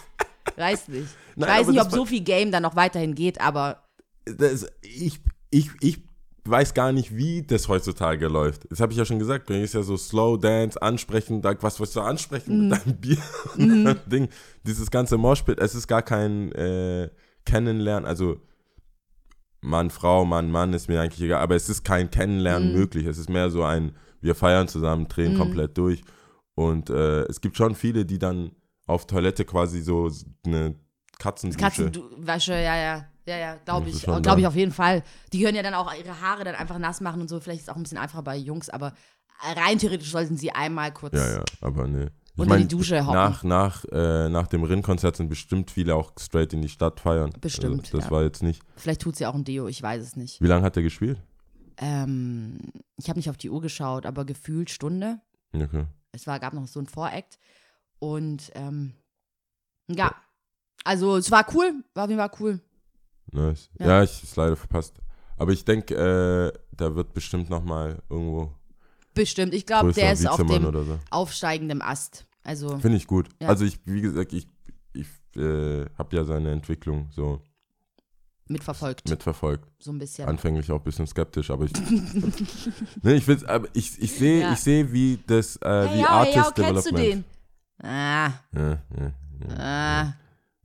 [0.55, 1.07] Weiß nicht.
[1.07, 3.83] Ich Nein, weiß nicht, ob so viel Game dann noch weiterhin geht, aber
[4.25, 6.03] Das, ich, ich, ich
[6.45, 8.69] weiß gar nicht, wie das heutzutage läuft.
[8.71, 9.49] Das habe ich ja schon gesagt.
[9.49, 12.67] Mir ist ja so Slow Dance, ansprechen, da, was willst du ansprechen Mhm.
[12.69, 13.17] mit deinem Bier
[13.57, 14.29] und deinem Ding.
[14.65, 17.09] Dieses ganze Moshpit, es ist gar kein äh,
[17.45, 18.37] Kennenlernen, also
[19.61, 22.77] Mann, Frau, Mann, Mann ist mir eigentlich egal, aber es ist kein Kennenlernen Mhm.
[22.79, 23.05] möglich.
[23.05, 26.01] Es ist mehr so ein, wir feiern zusammen, drehen komplett durch.
[26.55, 28.51] Und äh, es gibt schon viele, die dann
[28.87, 30.09] auf Toilette quasi so
[30.45, 30.75] eine
[31.19, 31.61] Katzendusche.
[31.61, 33.05] Katzenwäsche, ja, ja.
[33.29, 34.01] Ja, ja, glaube ich.
[34.01, 35.03] Glaube ich auf jeden Fall.
[35.31, 37.39] Die können ja dann auch ihre Haare dann einfach nass machen und so.
[37.39, 38.93] Vielleicht ist es auch ein bisschen einfacher bei Jungs, aber
[39.55, 41.13] rein theoretisch sollten sie einmal kurz.
[41.13, 42.07] Ja, ja, aber nee.
[42.33, 43.13] Ich Unter die Dusche hocken.
[43.15, 47.31] nach, nach, äh, nach dem Rin-Konzert sind bestimmt viele auch straight in die Stadt feiern.
[47.41, 48.11] Bestimmt, Also, das ja.
[48.11, 48.63] war jetzt nicht.
[48.77, 50.41] Vielleicht tut sie auch ein Deo, ich weiß es nicht.
[50.41, 51.21] Wie lange hat er gespielt?
[51.77, 52.59] Ähm,
[52.97, 55.19] ich habe nicht auf die Uhr geschaut, aber gefühlt Stunde.
[55.53, 55.85] Okay.
[56.13, 57.39] Es war, gab noch so ein Voract.
[57.99, 58.93] Und ähm,
[59.89, 60.15] ja,
[60.85, 62.31] also es war cool, war auf jeden Fall
[63.33, 63.47] cool.
[63.49, 63.69] Nice.
[63.79, 63.87] Ja.
[63.87, 64.95] Ja, ich es leider verpasst.
[65.37, 68.53] Aber ich denke, äh, da wird bestimmt noch mal irgendwo
[69.13, 69.53] Bestimmt.
[69.53, 70.99] Ich glaube, der ist auf dem so.
[71.09, 72.25] aufsteigenden Ast.
[72.43, 73.27] Also, Finde ich gut.
[73.41, 73.49] Ja.
[73.49, 74.47] Also ich, wie gesagt, ich,
[74.93, 77.41] ich äh, habe ja seine Entwicklung so
[78.47, 79.67] mitverfolgt, mitverfolgt.
[79.79, 80.27] so ein bisschen.
[80.27, 81.73] Anfänglich auch ein bisschen skeptisch, aber ich,
[83.03, 84.53] nee, ich will's, aber ich, ich sehe, Ja.
[84.53, 87.25] ich sehe, wie das, äh, hey, wie ja, Artist hey, ja, kennst du Development.
[87.79, 87.85] den?
[87.85, 89.11] Ah, Ja, ja,
[89.47, 90.13] ja, ah,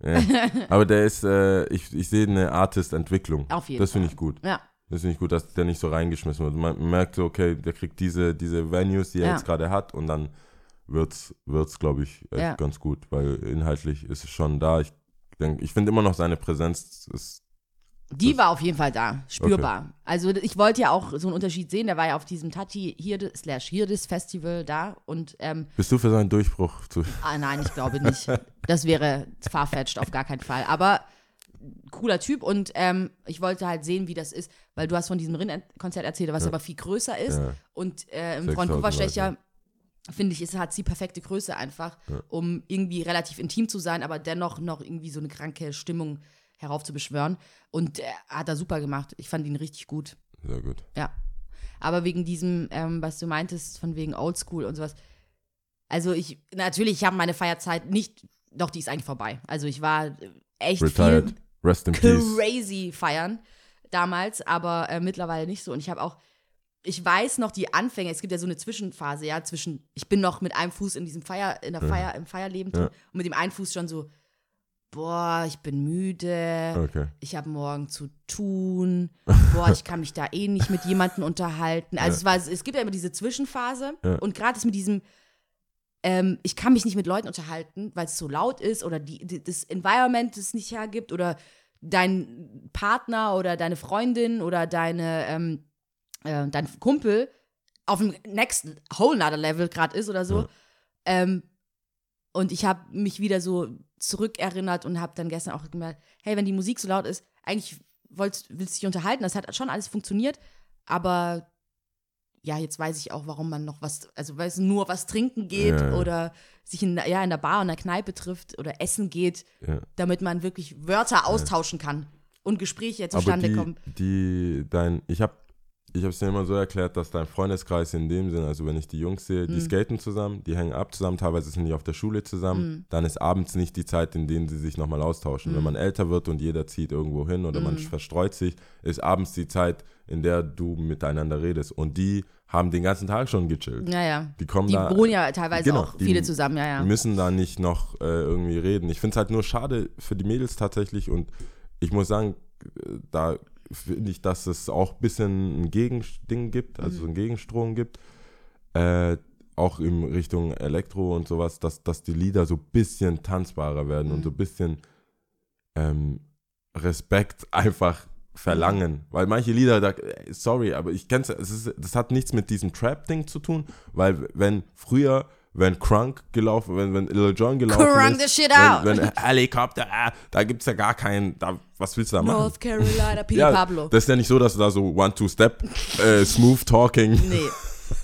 [0.05, 0.21] ja.
[0.69, 3.51] Aber der ist, äh, ich, ich sehe eine Artist-Entwicklung.
[3.51, 4.41] auf jeden Das finde ich gut.
[4.45, 6.55] Ja, Das finde ich gut, dass der nicht so reingeschmissen wird.
[6.55, 9.33] Man merkt so, okay, der kriegt diese, diese Venues, die er Ja.
[9.35, 10.29] jetzt gerade hat und dann
[10.87, 12.55] wird's, wird's glaube ich, echt Ja.
[12.55, 14.81] ganz gut, weil inhaltlich ist es schon da.
[14.81, 14.93] Ich
[15.41, 17.43] denke, ich finde immer noch seine Präsenz ist,
[18.11, 19.93] die Das- war auf jeden Fall da, spürbar.
[20.05, 22.95] Also ich wollte ja auch so einen Unterschied sehen, der war ja auf diesem Tati
[22.99, 27.61] Hirde slash Hirdes Festival da und ähm, bist du für seinen Durchbruch zu, ah nein,
[27.63, 28.27] ich glaube nicht.
[28.67, 30.65] Das wäre farfetched auf gar keinen Fall.
[30.69, 31.01] Aber
[31.91, 35.17] cooler Typ und ähm, ich wollte halt sehen, wie das ist, weil du hast von
[35.19, 36.49] diesem Rin-Konzert erzählt, was Ja.
[36.49, 39.37] aber viel größer ist ja, und äh, im 6000 Freund-Kupferstecher
[40.11, 42.21] finde ich, ist, hat sie perfekte Größe einfach, Ja.
[42.29, 46.19] um irgendwie relativ intim zu sein, aber dennoch noch irgendwie so eine kranke Stimmung
[46.65, 47.37] heraufzubeschwören.
[47.71, 49.15] Und er hat er super gemacht.
[49.17, 50.17] Ich fand ihn richtig gut.
[50.43, 50.85] sehr gut.
[50.97, 51.13] Ja.
[51.81, 54.95] Aber wegen diesem, ähm, was du meintest, von wegen Oldschool und sowas.
[55.89, 59.41] Also ich, natürlich, ich habe meine Feierzeit nicht, doch, die ist eigentlich vorbei.
[59.47, 61.35] Also ich war äh, echt Retired.
[61.63, 62.37] in peace.
[62.37, 63.39] crazy feiern
[63.91, 65.73] damals, aber äh, mittlerweile nicht so.
[65.73, 66.17] Und ich habe auch,
[66.83, 70.21] ich weiß noch die Anfänge, es gibt ja so eine Zwischenphase, ja, zwischen, ich bin
[70.21, 71.89] noch mit einem Fuß in diesem Feier, in der Ja.
[71.89, 72.89] Feier, im Feierleben drin Ja.
[73.13, 74.11] und mit dem einen Fuß schon so,
[74.95, 77.07] boah, ich bin müde, Okay.
[77.19, 79.11] ich habe morgen zu tun,
[79.55, 81.99] boah, ich kann mich da eh nicht mit jemandem unterhalten.
[81.99, 82.17] Also Ja.
[82.37, 84.15] es war, es gibt ja immer diese Zwischenphase Ja.
[84.17, 85.03] und gerade das mit diesem,
[86.05, 89.27] ähm, ich kann mich nicht mit Leuten unterhalten, weil es so laut ist oder die,
[89.27, 91.37] die, das Environment es nicht hergibt oder
[91.81, 95.65] dein Partner oder deine Freundin oder deine, ähm,
[96.25, 97.29] äh, dein Kumpel
[97.87, 100.43] auf dem next whole nother level gerade ist oder so.
[100.43, 100.49] Ja.
[101.07, 101.43] Ähm,
[102.33, 103.69] und ich habe mich wieder so
[104.09, 107.79] zurückerinnert und habe dann gestern auch gemerkt, hey, wenn die Musik so laut ist, eigentlich
[108.11, 110.39] wolltest, willst du dich unterhalten, das hat schon alles funktioniert,
[110.87, 111.51] aber
[112.43, 115.49] ja, jetzt weiß ich auch, warum man noch was, also weil es nur was trinken
[115.49, 115.97] geht Ja, ja.
[115.97, 119.81] oder sich in, ja, in der Bar und der Kneipe trifft oder essen geht, Ja.
[119.97, 122.07] damit man wirklich Wörter austauschen kann
[122.43, 123.77] und Gespräche Aber zustande die, kommen.
[123.87, 125.35] die, dein, ich habe
[125.97, 128.77] ich habe es dir immer so erklärt, dass dein Freundeskreis in dem Sinn, also wenn
[128.77, 129.61] ich die Jungs sehe, die Mhm.
[129.61, 132.85] skaten zusammen, die hängen ab zusammen, teilweise sind die auf der Schule zusammen, Mhm.
[132.91, 135.53] dann ist abends nicht die Zeit, in denen sie sich nochmal austauschen.
[135.53, 135.65] Wenn Mhm.
[135.65, 137.79] man älter wird und jeder zieht irgendwo hin oder man Mhm.
[137.79, 141.71] verstreut sich, ist abends die Zeit, in der du miteinander redest.
[141.71, 143.89] Und die haben den ganzen Tag schon gechillt.
[143.89, 144.35] Ja, ja.
[144.41, 146.83] Die kommen Die da, wohnen ja teilweise Genau, auch die viele zusammen, ja, ja.
[146.83, 148.89] die müssen da nicht noch äh, irgendwie reden.
[148.91, 151.31] Ich finde es halt nur schade für die Mädels tatsächlich und
[151.81, 152.35] ich muss sagen,
[152.85, 153.37] äh, da
[153.75, 157.09] finde ich, dass es auch ein bisschen ein Gegending gibt, also Mhm.
[157.11, 157.99] ein Gegenstrom gibt.
[158.75, 159.17] Äh,
[159.57, 164.11] auch in Richtung Elektro und sowas, dass, dass die Lieder so ein bisschen tanzbarer werden
[164.11, 164.23] und Mhm.
[164.25, 164.79] so ein bisschen
[165.77, 166.21] ähm,
[166.77, 169.05] Respekt einfach verlangen.
[169.11, 169.95] Weil manche Lieder, da,
[170.31, 174.29] sorry, aber ich kenn's, es ist, das hat nichts mit diesem Trap-Ding zu tun, weil
[174.35, 179.87] wenn früher, wenn Crunk gelaufen, wenn, wenn Lil Jon gelaufen Crunk ist, wenn, wenn Helikopter,
[179.89, 182.39] ah, da gibt's ja gar keinen, da, was willst du da machen?
[182.39, 183.89] North Carolina, Pili Ja, Pablo.
[183.89, 185.63] Das ist ja nicht so, dass du da so One-Two-Step,
[186.01, 187.49] äh, Smooth Talking, Nee,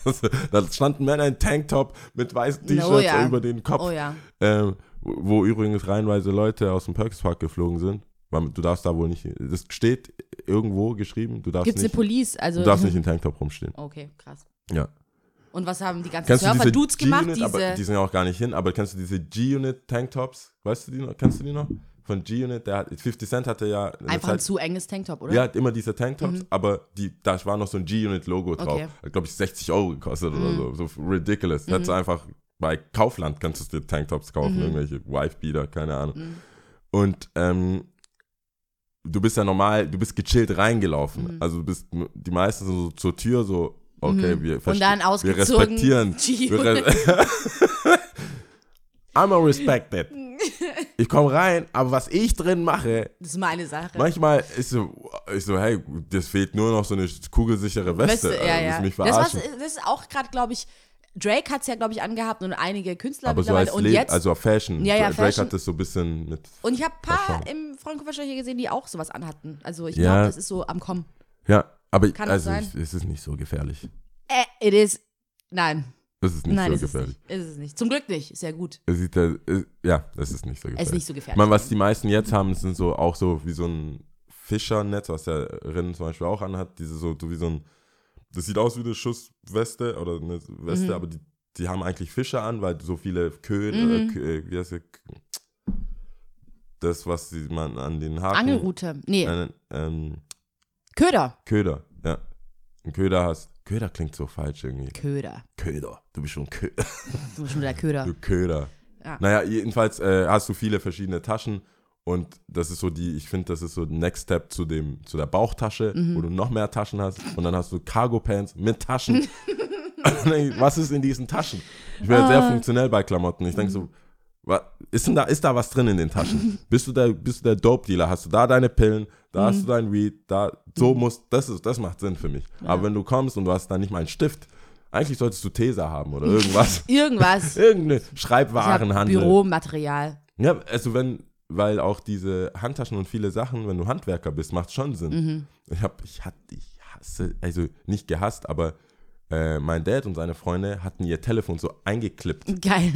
[0.53, 3.27] da standen Männer in Tanktop mit weißen T-Shirts Oh ja.
[3.27, 4.15] über den Kopf, oh ja.
[4.41, 8.05] ähm, wo übrigens reihenweise Leute aus dem Perks Park geflogen sind.
[8.31, 10.13] Du darfst da wohl nicht, das steht
[10.47, 12.37] irgendwo geschrieben, du darfst, Gibt's eine nicht, Police?
[12.37, 13.73] Also, du darfst nicht in Tanktop rumstehen.
[13.77, 14.45] Okay, krass.
[14.71, 14.89] Ja.
[15.53, 17.25] Und was haben die ganzen diese Surfer-Dudes gemacht?
[17.25, 19.89] G-Unit, aber Diese, die sind ja auch gar nicht hin, aber kennst du diese G-Unit
[19.89, 20.53] Tanktops?
[20.63, 21.17] Weißt du die noch?
[21.17, 21.67] Kennst du die noch?
[22.05, 25.33] Von G-Unit, der hat, 50 Cent hatte ja einfach ein Zeit, zu enges Tanktop, oder?
[25.33, 26.47] ja, hat immer diese Tanktops, Mhm.
[26.51, 28.69] aber die, da war noch so ein G-Unit-Logo drauf.
[28.83, 28.89] Okay.
[29.05, 30.75] Hat, glaube ich, 60 Euro gekostet oder Mhm.
[30.77, 30.87] so.
[30.89, 31.67] So ridiculous.
[31.67, 32.27] Hättest du einfach
[32.59, 34.63] bei Kaufland kannst du dir Tanktops kaufen, Mhm.
[34.63, 36.17] irgendwelche Wife-Beater, keine Ahnung.
[36.19, 36.35] Mhm.
[36.91, 37.85] Und ähm,
[39.05, 41.25] du bist ja normal, du bist gechillt reingelaufen.
[41.37, 41.37] Mhm.
[41.41, 44.43] Also du bist, die meisten sind so zur Tür so, okay, Mhm.
[44.43, 46.17] wir, wir respektieren.
[46.19, 46.85] G-Unit.
[49.21, 50.09] I'm respected.
[50.97, 53.97] Ich komme rein, aber was ich drin mache, Das ist meine Sache.
[53.97, 58.29] manchmal ist so, ich so, hey, das fehlt nur noch so eine kugelsichere Weste.
[58.29, 58.81] Du, ja, Also, ja.
[58.81, 60.67] mich Das, was, das ist auch gerade, glaube ich,
[61.15, 63.91] Drake hat es ja, glaube ich, angehabt und einige Künstler aber so als und Le
[63.91, 64.85] jetzt, also auf Fashion.
[64.85, 65.45] Ja, ja, Drake Fashion.
[65.47, 66.41] hat das so ein bisschen mit.
[66.63, 69.59] und ich habe ein paar im Frauenkörper hier gesehen, die auch sowas anhatten.
[69.63, 70.03] Also ich Ja.
[70.13, 71.05] glaube, das ist so am Kommen.
[71.49, 73.89] Ja, aber Kann also es ist nicht so gefährlich.
[74.29, 75.01] Äh, it is.
[75.51, 75.85] Nein,
[76.23, 77.17] Es ist nicht nein, so ist es gefährlich.
[77.29, 77.31] nicht.
[77.31, 77.79] Ist es nicht.
[77.79, 78.31] Zum Glück nicht.
[78.31, 78.81] Ist ja gut.
[78.87, 80.81] Es sieht da, es, ja, es ist nicht so gefährlich.
[80.81, 81.35] Es ist nicht so gefährlich.
[81.35, 85.09] Ich meine, was die meisten jetzt haben, sind so auch so wie so ein Fischernetz,
[85.09, 86.79] was der Rinnen zum Beispiel auch anhat.
[86.79, 87.65] Diese so, so wie so ein,
[88.33, 90.93] das sieht aus wie eine Schussweste oder eine Weste, Mhm.
[90.93, 91.21] aber die,
[91.57, 93.91] die haben eigentlich Fische an, weil so viele Köhen, Mhm.
[94.11, 94.81] äh, Kö, äh, wie heißt das?
[96.81, 98.39] Das, was die, man an den Haken.
[98.39, 99.01] Angelrute.
[99.07, 100.19] Nee, Äh, ähm,
[100.97, 101.39] Köder.
[101.45, 102.19] Köder, ja.
[102.85, 103.50] Ein Köder hast.
[103.65, 104.91] Köder klingt so falsch irgendwie.
[104.93, 105.45] Köder.
[105.57, 106.01] Köder.
[106.13, 106.75] Du bist schon Köder.
[107.37, 108.05] Du bist schon der Köder.
[108.05, 108.69] Du Köder.
[109.05, 109.17] Ja.
[109.21, 111.63] Naja, jedenfalls äh, hast du viele verschiedene Taschen
[112.05, 115.17] und das ist so die, ich finde, das ist so Next Step zu dem, zu
[115.17, 116.17] der Bauchtasche, Mhm.
[116.17, 119.27] wo du noch mehr Taschen hast und dann hast du Cargo Pants mit Taschen.
[120.59, 121.61] Was ist in diesen Taschen?
[122.01, 122.27] Ich bin Ah.
[122.29, 123.45] sehr funktionell bei Klamotten.
[123.47, 123.89] Ich denke so,
[124.43, 126.59] wa- ist, denn da, ist da was drin in den Taschen?
[126.69, 128.09] Bist du der, bist du der Dope-Dealer?
[128.09, 129.07] Hast du da deine Pillen?
[129.33, 130.25] Da hast du dein Weed?
[130.27, 132.45] Da, so muss, das ist, das macht Sinn für mich.
[132.65, 134.49] Aber wenn du kommst und du hast da nicht mal einen Stift,
[134.91, 136.83] eigentlich solltest du Tesa haben oder irgendwas.
[136.89, 137.57] Irgendwas.
[137.57, 139.19] Irgendeine Schreibwarenhandel.
[139.19, 140.21] Büromaterial.
[140.37, 144.73] Ja, also wenn, weil auch diese Handtaschen und viele Sachen, wenn du Handwerker bist, macht
[144.73, 145.11] schon Sinn.
[145.13, 145.47] Mhm.
[145.71, 148.75] Ich hab, ich hatte, ich hasse, also nicht gehasst, aber
[149.31, 152.61] äh, mein Dad und seine Freunde hatten ihr Telefon so eingeklippt.
[152.61, 152.93] Geil.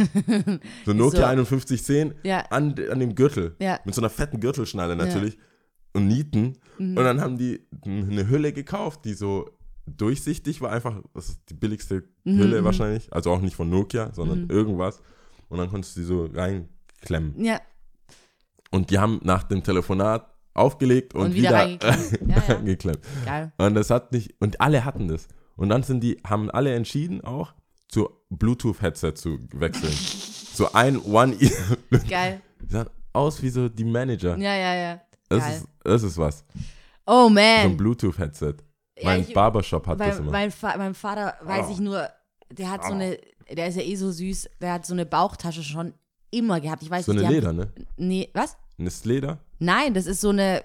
[0.84, 1.44] So Nokia So.
[1.44, 2.40] 5110 Ja.
[2.50, 3.54] an, an dem Gürtel.
[3.60, 3.78] Ja.
[3.84, 5.38] Mit so einer fetten Gürtelschnalle natürlich.
[5.94, 6.58] Und Nieten.
[6.78, 6.96] Mhm.
[6.96, 9.48] Und dann haben die eine Hülle gekauft, die so
[9.86, 10.70] durchsichtig war.
[10.72, 13.12] Einfach, das ist die billigste Mhm, Hülle wahrscheinlich.
[13.12, 15.00] Also auch nicht von Nokia, sondern irgendwas.
[15.48, 17.42] Und dann konntest du die so reinklemmen.
[17.44, 17.60] Ja.
[18.70, 22.30] Und die haben nach dem Telefonat aufgelegt und, Und wieder wieder, reingeklemmt.
[22.30, 22.54] Ja, ja.
[22.54, 23.00] reingeklemmt.
[23.24, 23.52] Geil.
[23.58, 25.28] Und das hat nicht, und alle hatten das.
[25.56, 27.54] Und dann sind die, haben alle entschieden auch,
[27.88, 29.92] zu Bluetooth-Headset zu wechseln.
[30.54, 32.00] so ein One Ear.
[32.08, 32.40] Geil.
[32.62, 34.36] Die sahen aus wie so die Manager.
[34.38, 35.00] Ja, ja, ja.
[35.38, 36.44] Das ist, das ist was.
[37.06, 37.76] Oh So ein man.
[37.76, 38.54] Bluetooth-Headset.
[38.98, 40.28] Ja, mein ich- Barbershop hat das Mein, immer.
[40.28, 40.32] Oh.
[40.32, 42.08] mein, Fa mein Vater, weiß ich nur,
[42.50, 43.18] der hat so eine,
[43.50, 45.94] der ist ja eh so süß, der hat so eine Bauchtasche schon
[46.30, 46.82] immer gehabt.
[46.82, 47.72] Ich weiß so nicht, eine Leder, haben, ne?
[47.96, 48.56] Nee, was?
[48.78, 49.38] Ein Leder?
[49.58, 50.62] Nein, das ist so eine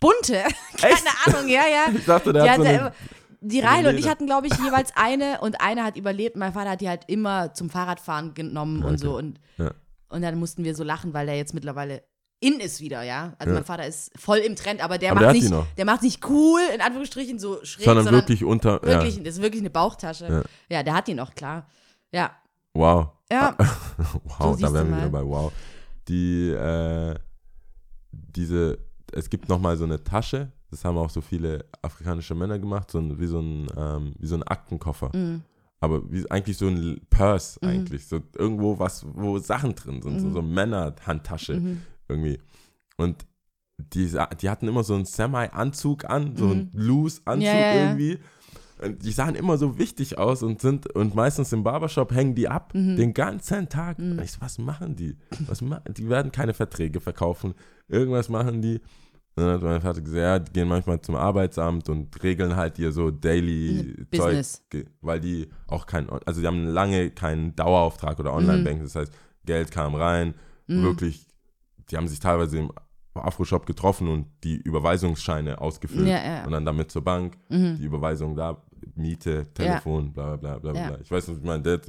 [0.00, 0.42] bunte.
[0.80, 0.94] Keine
[1.26, 1.86] Ahnung, ja, ja.
[1.96, 2.92] Ich dachte, der Die, hat so eine, immer,
[3.40, 6.36] die eine Rahel und ich hatten, glaube ich, jeweils eine und eine hat überlebt.
[6.36, 9.16] Mein Vater hat die halt immer zum Fahrradfahren genommen und so.
[9.16, 9.70] Und, Ja.
[10.08, 12.02] und dann mussten wir so lachen, weil der jetzt mittlerweile
[12.40, 13.34] in ist wieder, ja.
[13.38, 13.54] Also Ja.
[13.60, 15.66] mein Vater ist voll im Trend, aber der Aber macht nicht, noch.
[15.76, 19.34] der macht nicht cool, in Anführungsstrichen, so schräg, sondern, sondern wirklich unter, wirklich, ja, das
[19.36, 20.26] ist wirklich eine Bauchtasche.
[20.68, 20.76] Ja.
[20.76, 21.66] Ja, der hat die noch, klar.
[22.12, 22.30] Ja.
[22.74, 23.08] wow.
[23.30, 23.56] Ja.
[24.38, 24.98] wow, da wären wir mal.
[25.00, 25.52] wieder bei wow.
[26.08, 27.14] Die, äh,
[28.12, 28.78] diese,
[29.12, 32.98] es gibt nochmal so eine Tasche, das haben auch so viele afrikanische Männer gemacht, so
[32.98, 35.10] ein, wie, so ein, ähm, wie so ein Aktenkoffer.
[35.14, 35.42] Mhm.
[35.80, 40.20] Aber wie, eigentlich so ein Purse eigentlich, so irgendwo was, wo Sachen drin sind, Mhm.
[40.20, 41.60] so, so Männerhandtasche
[42.08, 42.38] irgendwie.
[42.96, 43.26] Und
[43.78, 47.42] die, die hatten immer so einen Semi-Anzug an, so einen Loose-Anzug Mhm.
[47.44, 47.82] Ja, ja, ja.
[47.90, 48.18] irgendwie.
[48.82, 52.48] Und die sahen immer so wichtig aus und sind, und meistens im Barbershop hängen die
[52.48, 52.96] ab, Mhm.
[52.96, 53.98] den ganzen Tag.
[53.98, 55.16] Und ich so, was machen die?
[55.46, 57.54] Was ma die werden keine Verträge verkaufen.
[57.88, 58.76] Irgendwas machen die.
[59.38, 62.78] Und dann hat mein Vater gesagt, ja, die gehen manchmal zum Arbeitsamt und regeln halt
[62.78, 64.62] ihr so Daily Mhm, Zeug, Business.
[64.70, 68.24] ge- weil die auch kein, also die haben lange keinen Dauerauftrag Mhm.
[68.24, 68.84] oder Online-Banking.
[68.84, 69.12] Das heißt,
[69.44, 70.34] Geld kam rein,
[70.66, 71.26] wirklich,
[71.90, 72.72] die haben sich teilweise im
[73.14, 76.44] Afro-Shop getroffen und die Überweisungsscheine ausgefüllt Ja, ja.
[76.44, 78.62] und dann damit zur Bank, die Überweisung da,
[78.94, 80.86] Miete, Telefon, bla bla bla bla.
[80.88, 81.00] Bla.
[81.00, 81.80] Ich weiß nicht, ich meine, der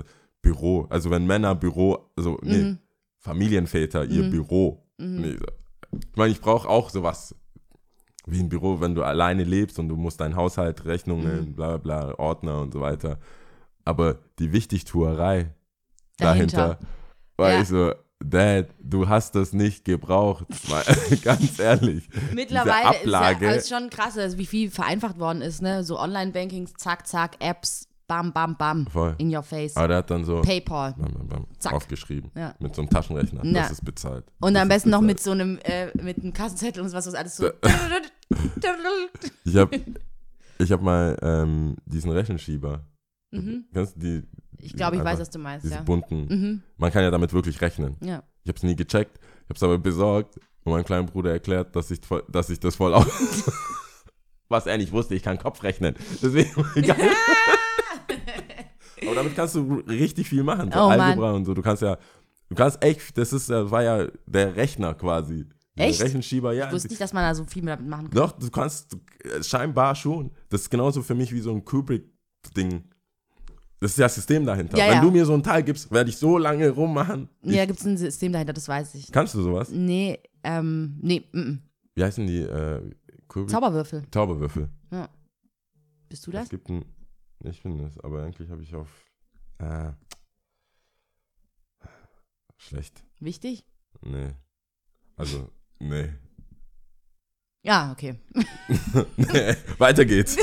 [0.41, 2.77] Büro, also wenn Männer Büro, also nee, Mhm.
[3.19, 4.85] Familienväter ihr Büro.
[4.97, 5.37] Nee,
[5.91, 7.35] ich meine, ich brauche auch sowas
[8.25, 10.89] wie ein Büro, wenn du alleine lebst und du musst deinen Haushalt, Mhm.
[10.89, 13.19] Rechnungen, bla bla bla, Ordner und so weiter.
[13.83, 15.53] Aber die Wichtigtuerei
[16.17, 16.57] Dahinter.
[16.57, 16.79] dahinter,
[17.37, 17.61] war Ja.
[17.61, 20.45] ich so, Dad, du hast das nicht gebraucht.
[21.23, 22.09] Ganz ehrlich.
[22.33, 23.45] Mittlerweile Ablage.
[23.45, 25.83] ist ja ist schon krass, also wie viel vereinfacht worden ist, ne?
[25.83, 29.15] So Online-Bankings, zack, zack, Apps, bam, bam, bam, Voll.
[29.19, 29.77] in your face.
[29.77, 30.93] Aber der hat dann so PayPal.
[30.97, 31.73] bam, bam, bam, Zack.
[31.73, 32.31] aufgeschrieben.
[32.35, 32.55] Ja.
[32.59, 33.45] Mit so einem Taschenrechner.
[33.45, 33.53] Ja.
[33.53, 34.25] Das ist bezahlt.
[34.39, 37.13] Und das am besten noch mit so einem, äh, mit einem Kassenzettel und was, was
[37.13, 37.49] alles so.
[39.45, 39.79] Ich habe
[40.59, 42.83] ich hab mal ähm, diesen Rechenschieber.
[43.31, 44.23] Kennst du die?
[44.59, 45.81] Ich glaube, ich weiß, einfach was du meinst, Diese ja.
[45.81, 46.25] bunten.
[46.27, 46.63] Mhm.
[46.77, 47.95] Man kann ja damit wirklich rechnen.
[48.01, 48.23] Ja.
[48.43, 49.17] Ich habe es nie gecheckt.
[49.19, 52.75] Ich habe es aber besorgt und meinem kleinen Bruder erklärt, dass ich, dass ich das
[52.75, 53.05] voll aus.
[54.49, 55.95] Was er nicht wusste, ich kann Kopf rechnen.
[56.21, 56.97] Deswegen egal.
[59.01, 60.71] aber damit kannst du richtig viel machen.
[60.71, 60.99] So Oh, Mann.
[61.01, 61.53] Algebra und so.
[61.53, 61.97] Du kannst ja
[62.49, 65.45] Du kannst echt, das ist, das war ja der Rechner quasi.
[65.75, 65.99] Echt?
[65.99, 66.67] Der Rechenschieber, ja.
[66.67, 68.15] Ich wusste nicht, dass man da so viel damit machen kann.
[68.15, 68.97] Doch, du kannst,
[69.41, 70.31] scheinbar schon.
[70.49, 72.83] Das ist genauso für mich wie so ein Kubrick-Ding.
[73.79, 74.77] Das ist ja das System dahinter.
[74.77, 75.01] Ja, Wenn ja.
[75.01, 77.29] du mir so ein Teil gibst, werde ich so lange rummachen.
[77.43, 79.11] Ja, gibt es ein System dahinter, das weiß ich.
[79.11, 79.69] Kannst du sowas?
[79.69, 81.59] Nee, ähm, nee, mm.
[81.95, 82.39] Wie heißen die?
[82.41, 82.91] Äh,
[83.27, 83.49] Kubrick?
[83.51, 84.03] Zauberwürfel.
[84.11, 84.69] Zauberwürfel.
[84.91, 85.09] Ja.
[86.09, 86.43] Bist du das?
[86.43, 86.85] Es gibt ein.
[87.43, 88.89] Ich bin das, aber eigentlich habe ich auf.
[89.59, 89.91] Äh,
[92.57, 93.03] schlecht.
[93.19, 93.63] Wichtig?
[94.01, 94.31] Nee.
[95.15, 96.09] Also, nee.
[97.63, 98.15] Ja, okay.
[99.17, 99.55] nee.
[99.77, 100.37] Weiter geht's.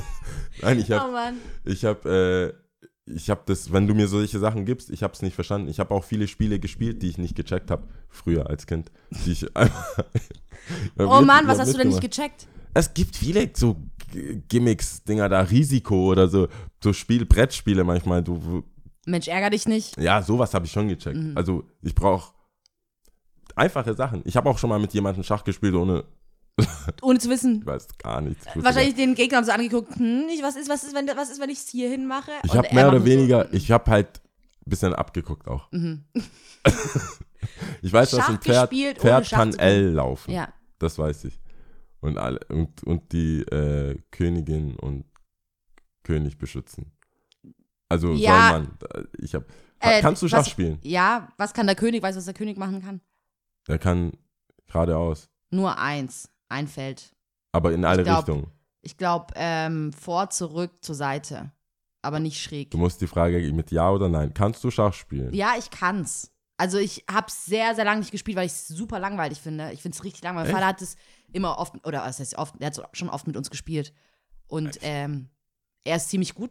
[0.62, 1.36] Nein, ich Oh habe Mann.
[1.64, 2.63] ich habe äh,
[3.06, 5.68] ich habe das, wenn du mir solche Sachen gibst, ich habe es nicht verstanden.
[5.68, 8.90] Ich habe auch viele Spiele gespielt, die ich nicht gecheckt habe, früher als Kind.
[9.10, 10.04] Die ich einfach,
[10.98, 12.46] Oh Mann, was hast du denn nicht gecheckt?
[12.72, 13.76] Es gibt viele so
[14.48, 16.48] Gimmicks, Dinger da, Risiko oder so,
[16.82, 18.22] so Spiel, Brettspiele manchmal.
[18.22, 18.64] Du,
[19.06, 19.96] Mensch, ärger dich nicht.
[19.98, 21.16] ja, sowas habe ich schon gecheckt.
[21.16, 21.32] Mhm.
[21.36, 22.32] Also ich brauche
[23.54, 24.22] einfache Sachen.
[24.24, 26.04] Ich habe auch schon mal mit jemandem Schach gespielt, ohne,
[27.02, 27.60] Ohne zu wissen.
[27.60, 28.46] ich weiß gar nichts.
[28.54, 31.50] Wahrscheinlich den Gegner so angeguckt, hm, ich, was ist, was ist, wenn, was ist, wenn
[31.50, 32.30] ich es hier hin mache?
[32.44, 34.20] Ich habe mehr oder nur so, weniger, ich habe halt
[34.66, 35.70] ein bisschen abgeguckt auch.
[35.72, 36.04] Mhm.
[37.82, 39.52] ich weiß, dass Schach ein Pferd, gespielt, Pferd kann.
[39.54, 40.30] L laufen.
[40.32, 40.52] Ja.
[40.78, 41.40] Das weiß ich.
[42.00, 45.04] Und, alle, und, und die äh, Königin und
[46.02, 46.92] König beschützen.
[47.88, 48.50] Also Ja.
[48.50, 48.78] soll man.
[49.18, 49.44] Ich hab,
[49.80, 50.78] Äh, kannst du Schach was- spielen?
[50.82, 52.02] Ja, was kann der König?
[52.02, 53.00] Weißt du, was der König machen kann?
[53.66, 54.12] Er kann
[54.66, 55.28] geradeaus.
[55.50, 56.28] Nur eins.
[56.54, 57.12] Ein Feld.
[57.52, 58.46] Aber in alle glaub- Richtungen.
[58.82, 61.50] Ich glaube, ähm, vor, zurück, zur Seite.
[62.02, 62.70] Aber nicht schräg.
[62.70, 64.34] Du musst die Frage mit Ja oder Nein.
[64.34, 65.32] Kannst du Schach spielen?
[65.32, 66.30] Ja, ich kann's.
[66.58, 69.72] Also ich habe sehr, sehr lange nicht gespielt, weil ich es super langweilig finde.
[69.72, 70.52] Ich finde es richtig langweilig.
[70.52, 70.60] Mein?
[70.60, 70.96] Vater hat es
[71.32, 73.92] immer oft, oder was heißt oft, er hat schon oft mit uns gespielt.
[74.46, 75.30] Und ähm,
[75.82, 76.50] er ist ziemlich gut,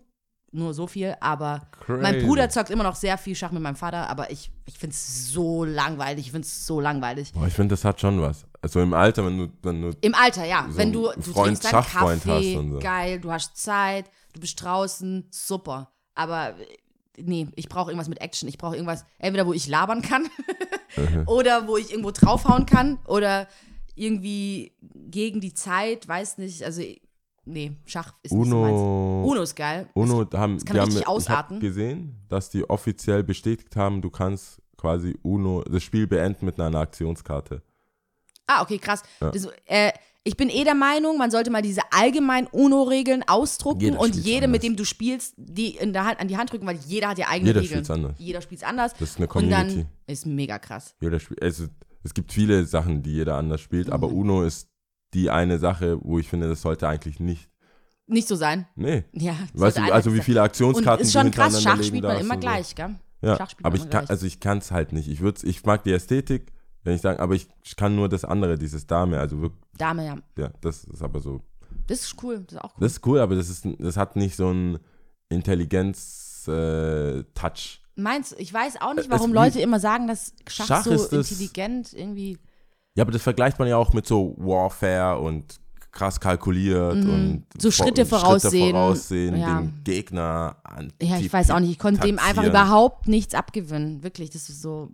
[0.54, 2.26] nur so viel, aber mein Crazy.
[2.26, 5.32] Bruder zockt immer noch sehr viel Schach mit meinem Vater, aber ich, ich finde es
[5.32, 6.28] so langweilig.
[6.28, 7.34] Ich finde es so langweilig.
[7.34, 8.46] Boah, ich finde, das hat schon was.
[8.62, 10.68] Also im Alter, wenn du, wenn du Im Alter, ja.
[10.70, 12.80] So Wenn du, du Freund, trinkst deinen Schachfreund Kaffee, hast und so.
[12.80, 15.92] geil, du hast Zeit, du bist draußen, super.
[16.16, 16.66] Aber äh,
[17.18, 18.48] nee, ich brauche irgendwas mit Action.
[18.48, 20.28] Ich brauche irgendwas, entweder wo ich labern kann
[21.26, 23.48] oder wo ich irgendwo draufhauen kann oder
[23.96, 26.64] irgendwie gegen die Zeit, weiß nicht.
[26.64, 26.84] Also,
[27.46, 28.74] nee, Schach ist nicht so meins.
[28.74, 29.24] Uno.
[29.32, 29.88] Uno ist geil.
[29.94, 31.60] Uno, da haben, kann die haben, richtig ich ausarten.
[31.60, 36.80] gesehen, dass die offiziell bestätigt haben, du kannst quasi Uno, das Spiel beenden mit einer
[36.80, 37.62] Aktionskarte.
[38.48, 39.04] Ah, okay, krass.
[39.22, 39.32] Ja.
[39.32, 39.92] Das, äh,
[40.26, 44.52] ich bin eh der Meinung, man sollte mal diese allgemeinen UNO-Regeln ausdrucken Jeder und jedem,
[44.52, 47.18] mit dem du spielst, die in der Hand, an die Hand drücken, weil jeder hat
[47.18, 47.84] ja eigene Jeder Regeln.
[47.86, 48.16] spielt's anders.
[48.20, 48.94] Jeder spielt anders.
[48.94, 49.76] Das ist eine Und Community.
[49.76, 50.96] dann ist mega krass.
[51.02, 51.66] Jeder spielt, also,
[52.04, 54.16] es gibt viele Sachen, die jeder anders spielt, aber Mhm.
[54.18, 54.70] Uno ist
[55.14, 57.50] die eine Sache, wo ich finde, das sollte eigentlich nicht.
[58.06, 58.68] Nicht so sein.
[58.76, 59.06] Nee.
[59.14, 59.36] Ja.
[59.54, 60.42] Weißt du, also wie viele.
[60.42, 62.40] Aktionskarten Und ist schon krass, Schach spielt man immer so.
[62.40, 62.96] gleich, gell?
[63.22, 65.08] Ja, aber ich kann, also ich kann es halt nicht.
[65.08, 66.52] Ich würd's, ich mag die Ästhetik,
[66.84, 67.48] wenn ich sagen, aber ich,
[67.78, 70.18] kann nur das andere, dieses Dame, also wirklich, Dame, ja.
[70.38, 71.40] ja, das ist aber so.
[71.88, 72.44] Das ist cool.
[72.46, 72.82] Das ist auch cool.
[72.82, 74.80] Das ist cool, aber das ist, das hat nicht so einen
[75.30, 77.80] Intelligenz-Touch.
[77.96, 80.84] Meinst du, ich weiß auch nicht, Es- warum wie- Leute immer sagen, dass Schach, Schach
[80.84, 82.38] so intelligent irgendwie.
[82.96, 85.60] Ja, aber das vergleicht man ja auch mit so Warfare und
[85.92, 87.44] krass kalkuliert und Mhm.
[87.60, 88.72] So Schritte voraussehen.
[88.72, 89.60] voraussehen Ja.
[89.62, 90.92] den Gegner an.
[91.02, 91.70] Ja, ich weiß auch nicht.
[91.70, 94.04] Ich konnte dem einfach überhaupt nichts abgewinnen.
[94.04, 94.90] Wirklich, das ist so.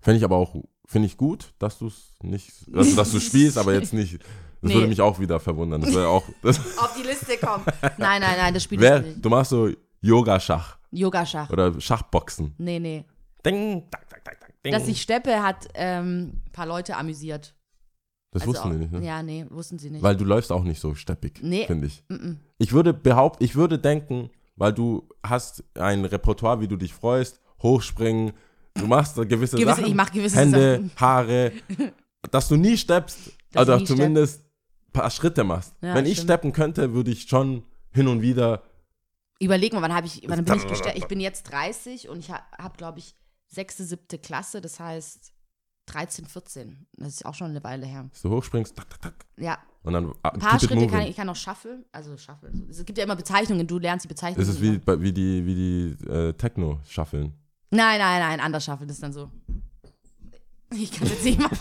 [0.00, 3.58] Finde ich aber auch, finde ich gut, dass du es nicht, also dass du spielst,
[3.58, 4.18] aber jetzt nicht.
[4.60, 4.74] Das Nee.
[4.74, 5.82] würde mich auch wieder verwundern.
[5.82, 7.64] Das wäre auch, das Auf die Liste kommen.
[7.96, 9.24] Nein, nein, nein, das Spiel wär, ist nicht.
[9.24, 9.68] du machst so
[10.00, 11.48] Yoga-Schach Yoga-Schach.
[11.50, 12.54] oder Schachboxen.
[12.58, 13.04] Nee, nee.
[13.46, 14.56] Ding, tak, tak, tak, tak, ding.
[14.72, 17.54] Dass ich steppe, hat ähm, ein paar Leute amüsiert.
[18.30, 19.04] das Also wussten auch- die nicht, ne?
[19.04, 20.02] Ja, nee, wussten sie nicht.
[20.02, 21.66] Weil du läufst auch nicht so steppig, Nee.
[21.66, 22.02] finde ich.
[22.08, 22.36] Mm-mm.
[22.58, 27.40] Ich würde behaupten, ich würde denken, weil du hast ein Repertoire, wie du dich freust,
[27.62, 28.32] hochspringen,
[28.74, 30.90] du machst gewisse, Gewisse- Sachen, ich mach gewisse Hände, Sachen.
[30.96, 31.52] Haare,
[32.30, 33.86] dass du nie steppst, Dass stepp.
[33.86, 34.42] zumindest
[34.88, 35.74] ein paar Schritte machst.
[35.80, 36.24] Ja, Wenn ich stimmt.
[36.30, 38.62] steppen könnte, würde ich schon hin und wieder,
[39.40, 40.96] Überleg mal, wann, hab ich, wann bin ich gestellt?
[40.98, 43.14] Ich bin jetzt 30 und ich habe, hab, glaube ich,
[43.48, 45.32] sechste, siebte Klasse, das heißt
[45.86, 46.86] 13, 14.
[46.96, 48.06] Das ist auch schon eine Weile her.
[48.10, 51.10] dass du hochspringst, tak, tak, tak, Ja, und dann ah, ein paar Schritte kann ich,
[51.10, 52.52] ich kann auch Shuffle, also Shuffle.
[52.68, 54.46] Es gibt ja immer Bezeichnungen, du lernst die Bezeichnungen.
[54.46, 57.32] Das ist wie, wie die, wie die äh, Techno-Schaffeln.
[57.70, 59.30] Nein, nein, nein, anders Shuffle, das ist dann so.
[60.74, 61.48] Ich kann jetzt nicht mal.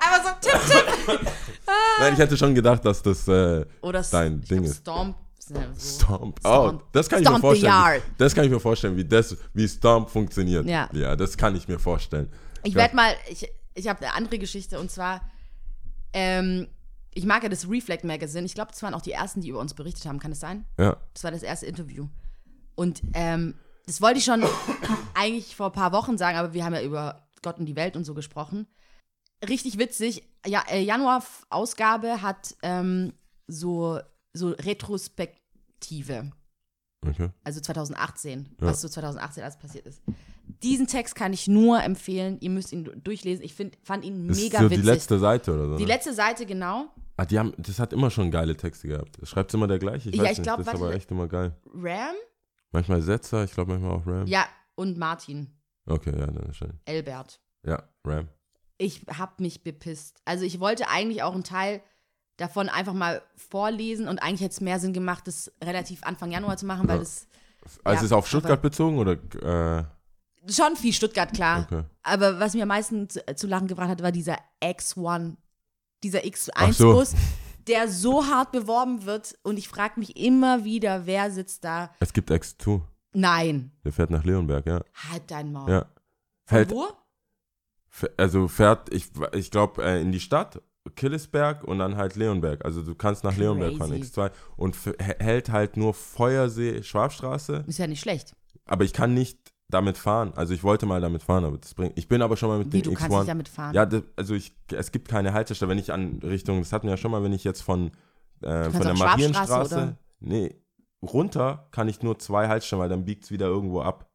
[0.00, 0.60] Einfach so, tipp,
[1.06, 1.20] tipp.
[1.98, 4.86] Nein, ich hätte schon gedacht, dass das äh, Oder Dein Ding ist-
[5.42, 5.80] Stomp.
[5.80, 6.40] Stomp.
[6.44, 6.92] Oh, Stomp.
[6.92, 8.02] das kann ich Stomp mir the vorstellen.
[8.18, 10.66] das kann ich mir vorstellen, wie das, wie Stomp funktioniert.
[10.66, 10.88] Ja.
[10.92, 12.30] ja, das kann ich mir vorstellen.
[12.62, 15.20] Ich werde mal, ich, ich habe eine andere Geschichte und zwar,
[16.12, 16.68] ähm,
[17.12, 18.46] ich mag ja das Reflect Magazine.
[18.46, 20.18] Ich glaube, das waren auch die ersten, die über uns berichtet haben.
[20.18, 20.64] Kann es sein?
[20.78, 20.96] Ja.
[21.12, 22.08] Das war das erste Interview.
[22.74, 23.54] Und ähm,
[23.86, 24.44] das wollte ich schon
[25.14, 27.96] eigentlich vor ein paar Wochen sagen, aber wir haben ja über Gott und die Welt
[27.96, 28.66] und so gesprochen.
[29.46, 30.22] Richtig witzig.
[30.46, 33.12] Ja, äh, Januar-Ausgabe hat ähm,
[33.48, 33.98] so,
[34.32, 36.30] so Retrospektive.
[37.06, 37.30] Okay.
[37.42, 38.66] Also 2018, Ja.
[38.68, 40.02] was so 2018 alles passiert ist.
[40.62, 42.38] Diesen Text kann ich nur empfehlen.
[42.40, 43.44] Ihr müsst ihn durchlesen.
[43.44, 44.82] Ich find, fand ihn Das mega ist so witzig.
[44.84, 45.76] die letzte Seite oder so.
[45.76, 45.88] Die ne?
[45.88, 46.86] letzte Seite, genau.
[47.16, 49.18] ah, die haben, das hat immer schon geile Texte gehabt.
[49.24, 50.10] Schreibt immer der gleiche.
[50.10, 51.56] Ich Ja, ich nicht, glaub, das ist aber echt immer geil.
[51.74, 52.14] Ram?
[52.70, 54.26] Manchmal Setzer, ich glaube manchmal auch Ram.
[54.26, 55.48] Ja, und Martin.
[55.86, 56.78] Okay, ja, dann ist schön.
[56.84, 57.40] Elbert.
[57.66, 58.28] Ja, Ram.
[58.78, 60.20] Ich hab mich bepisst.
[60.24, 61.82] Also ich wollte eigentlich auch einen Teil
[62.36, 66.56] davon einfach mal vorlesen und eigentlich hätte es mehr Sinn gemacht, das relativ Anfang Januar
[66.56, 67.26] zu machen, weil das
[67.64, 69.12] Also Ja, ist es auf Stuttgart bezogen oder?
[69.12, 69.84] Äh,
[70.50, 71.66] schon viel Stuttgart, klar.
[71.70, 71.84] okay.
[72.02, 75.36] Aber was mir am meisten zu, zu lachen gebracht hat, war dieser X1,
[76.02, 76.24] dieser Ach
[76.68, 77.16] X1-Bus, so.
[77.68, 81.90] der so hart beworben wird und ich frage mich immer wieder, wer sitzt da?
[82.00, 82.80] Es gibt X2.
[83.14, 84.80] Nein, Der fährt nach Leonberg, ja.
[85.10, 85.70] halt dein Maul.
[85.70, 85.86] Ja.
[86.46, 86.88] Von wo?
[88.16, 90.62] also fährt, ich, ich glaube, äh, in die Stadt,
[90.96, 92.64] Killesberg und dann halt Leonberg.
[92.64, 94.20] Also du kannst nach Leonberg fahren, Crazy.
[94.20, 94.30] X2.
[94.56, 97.64] Und hält halt nur Feuersee, Schwabstraße.
[97.66, 98.34] Ist ja nicht schlecht.
[98.64, 100.32] Aber ich kann nicht damit fahren.
[100.36, 101.96] Also ich wollte mal damit fahren, aber das bringt.
[101.96, 103.18] Ich bin aber schon mal mit Wie, dem du kannst X1.
[103.20, 103.74] nicht damit fahren?
[103.74, 106.92] Ja, das, also ich, es gibt keine Haltestelle, wenn ich an Richtung, das hatten wir
[106.92, 107.90] ja schon mal, wenn ich jetzt von,
[108.42, 109.96] äh, von der Marienstraße, oder?
[110.20, 110.54] nee,
[111.02, 114.10] runter kann ich nur zwei Haltestellen, weil dann biegt es wieder irgendwo ab.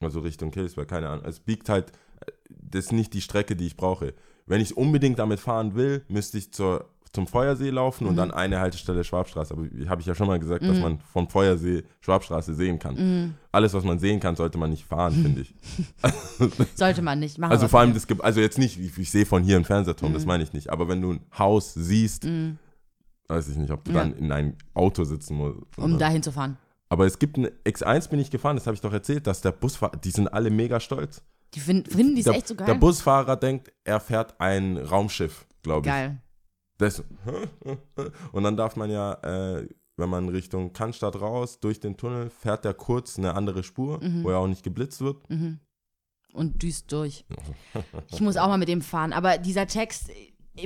[0.00, 1.24] Also Richtung Killsberg, keine Ahnung.
[1.24, 4.14] Es biegt halt, äh, das ist nicht die Strecke, die ich brauche.
[4.46, 8.16] Wenn ich unbedingt damit fahren will, müsste ich zur, zum Feuersee laufen und Mhm.
[8.18, 9.54] dann eine Haltestelle Schwabstraße.
[9.54, 12.94] Aber habe ich ja schon mal gesagt, dass man vom Feuersee Schwabstraße sehen kann.
[12.94, 13.34] Mhm.
[13.52, 15.54] Alles, was man sehen kann, sollte man nicht fahren, finde ich.
[16.74, 17.52] Sollte man nicht machen.
[17.52, 20.10] Also vor allem, das gibt, also jetzt nicht, ich, ich sehe von hier einen Fernsehturm,
[20.12, 20.14] Mhm.
[20.14, 20.70] das meine ich nicht.
[20.70, 22.26] Aber wenn du ein Haus siehst,
[23.28, 23.98] weiß ich nicht, ob du Ja.
[24.00, 25.58] dann in ein Auto sitzen musst.
[25.78, 26.56] um dahin zu fahren.
[26.88, 29.50] Aber es gibt ein X1 bin ich gefahren, das habe ich doch erzählt, dass der
[29.50, 31.22] Busfahrer, die sind alle mega stolz.
[31.54, 32.66] Die finden, finden die es der, echt so geil?
[32.66, 35.92] Der Busfahrer denkt, er fährt ein Raumschiff, glaube ich.
[35.92, 36.20] geil.
[36.78, 37.02] Das,
[38.32, 39.66] und dann darf man ja, äh,
[39.96, 44.24] wenn man Richtung Cannstatt raus, durch den Tunnel, fährt der kurz eine andere Spur, Mhm.
[44.24, 45.16] wo er auch nicht geblitzt wird.
[46.34, 47.24] Und düst durch.
[48.10, 49.14] Ich muss auch mal mit dem fahren.
[49.14, 50.10] Aber dieser Text,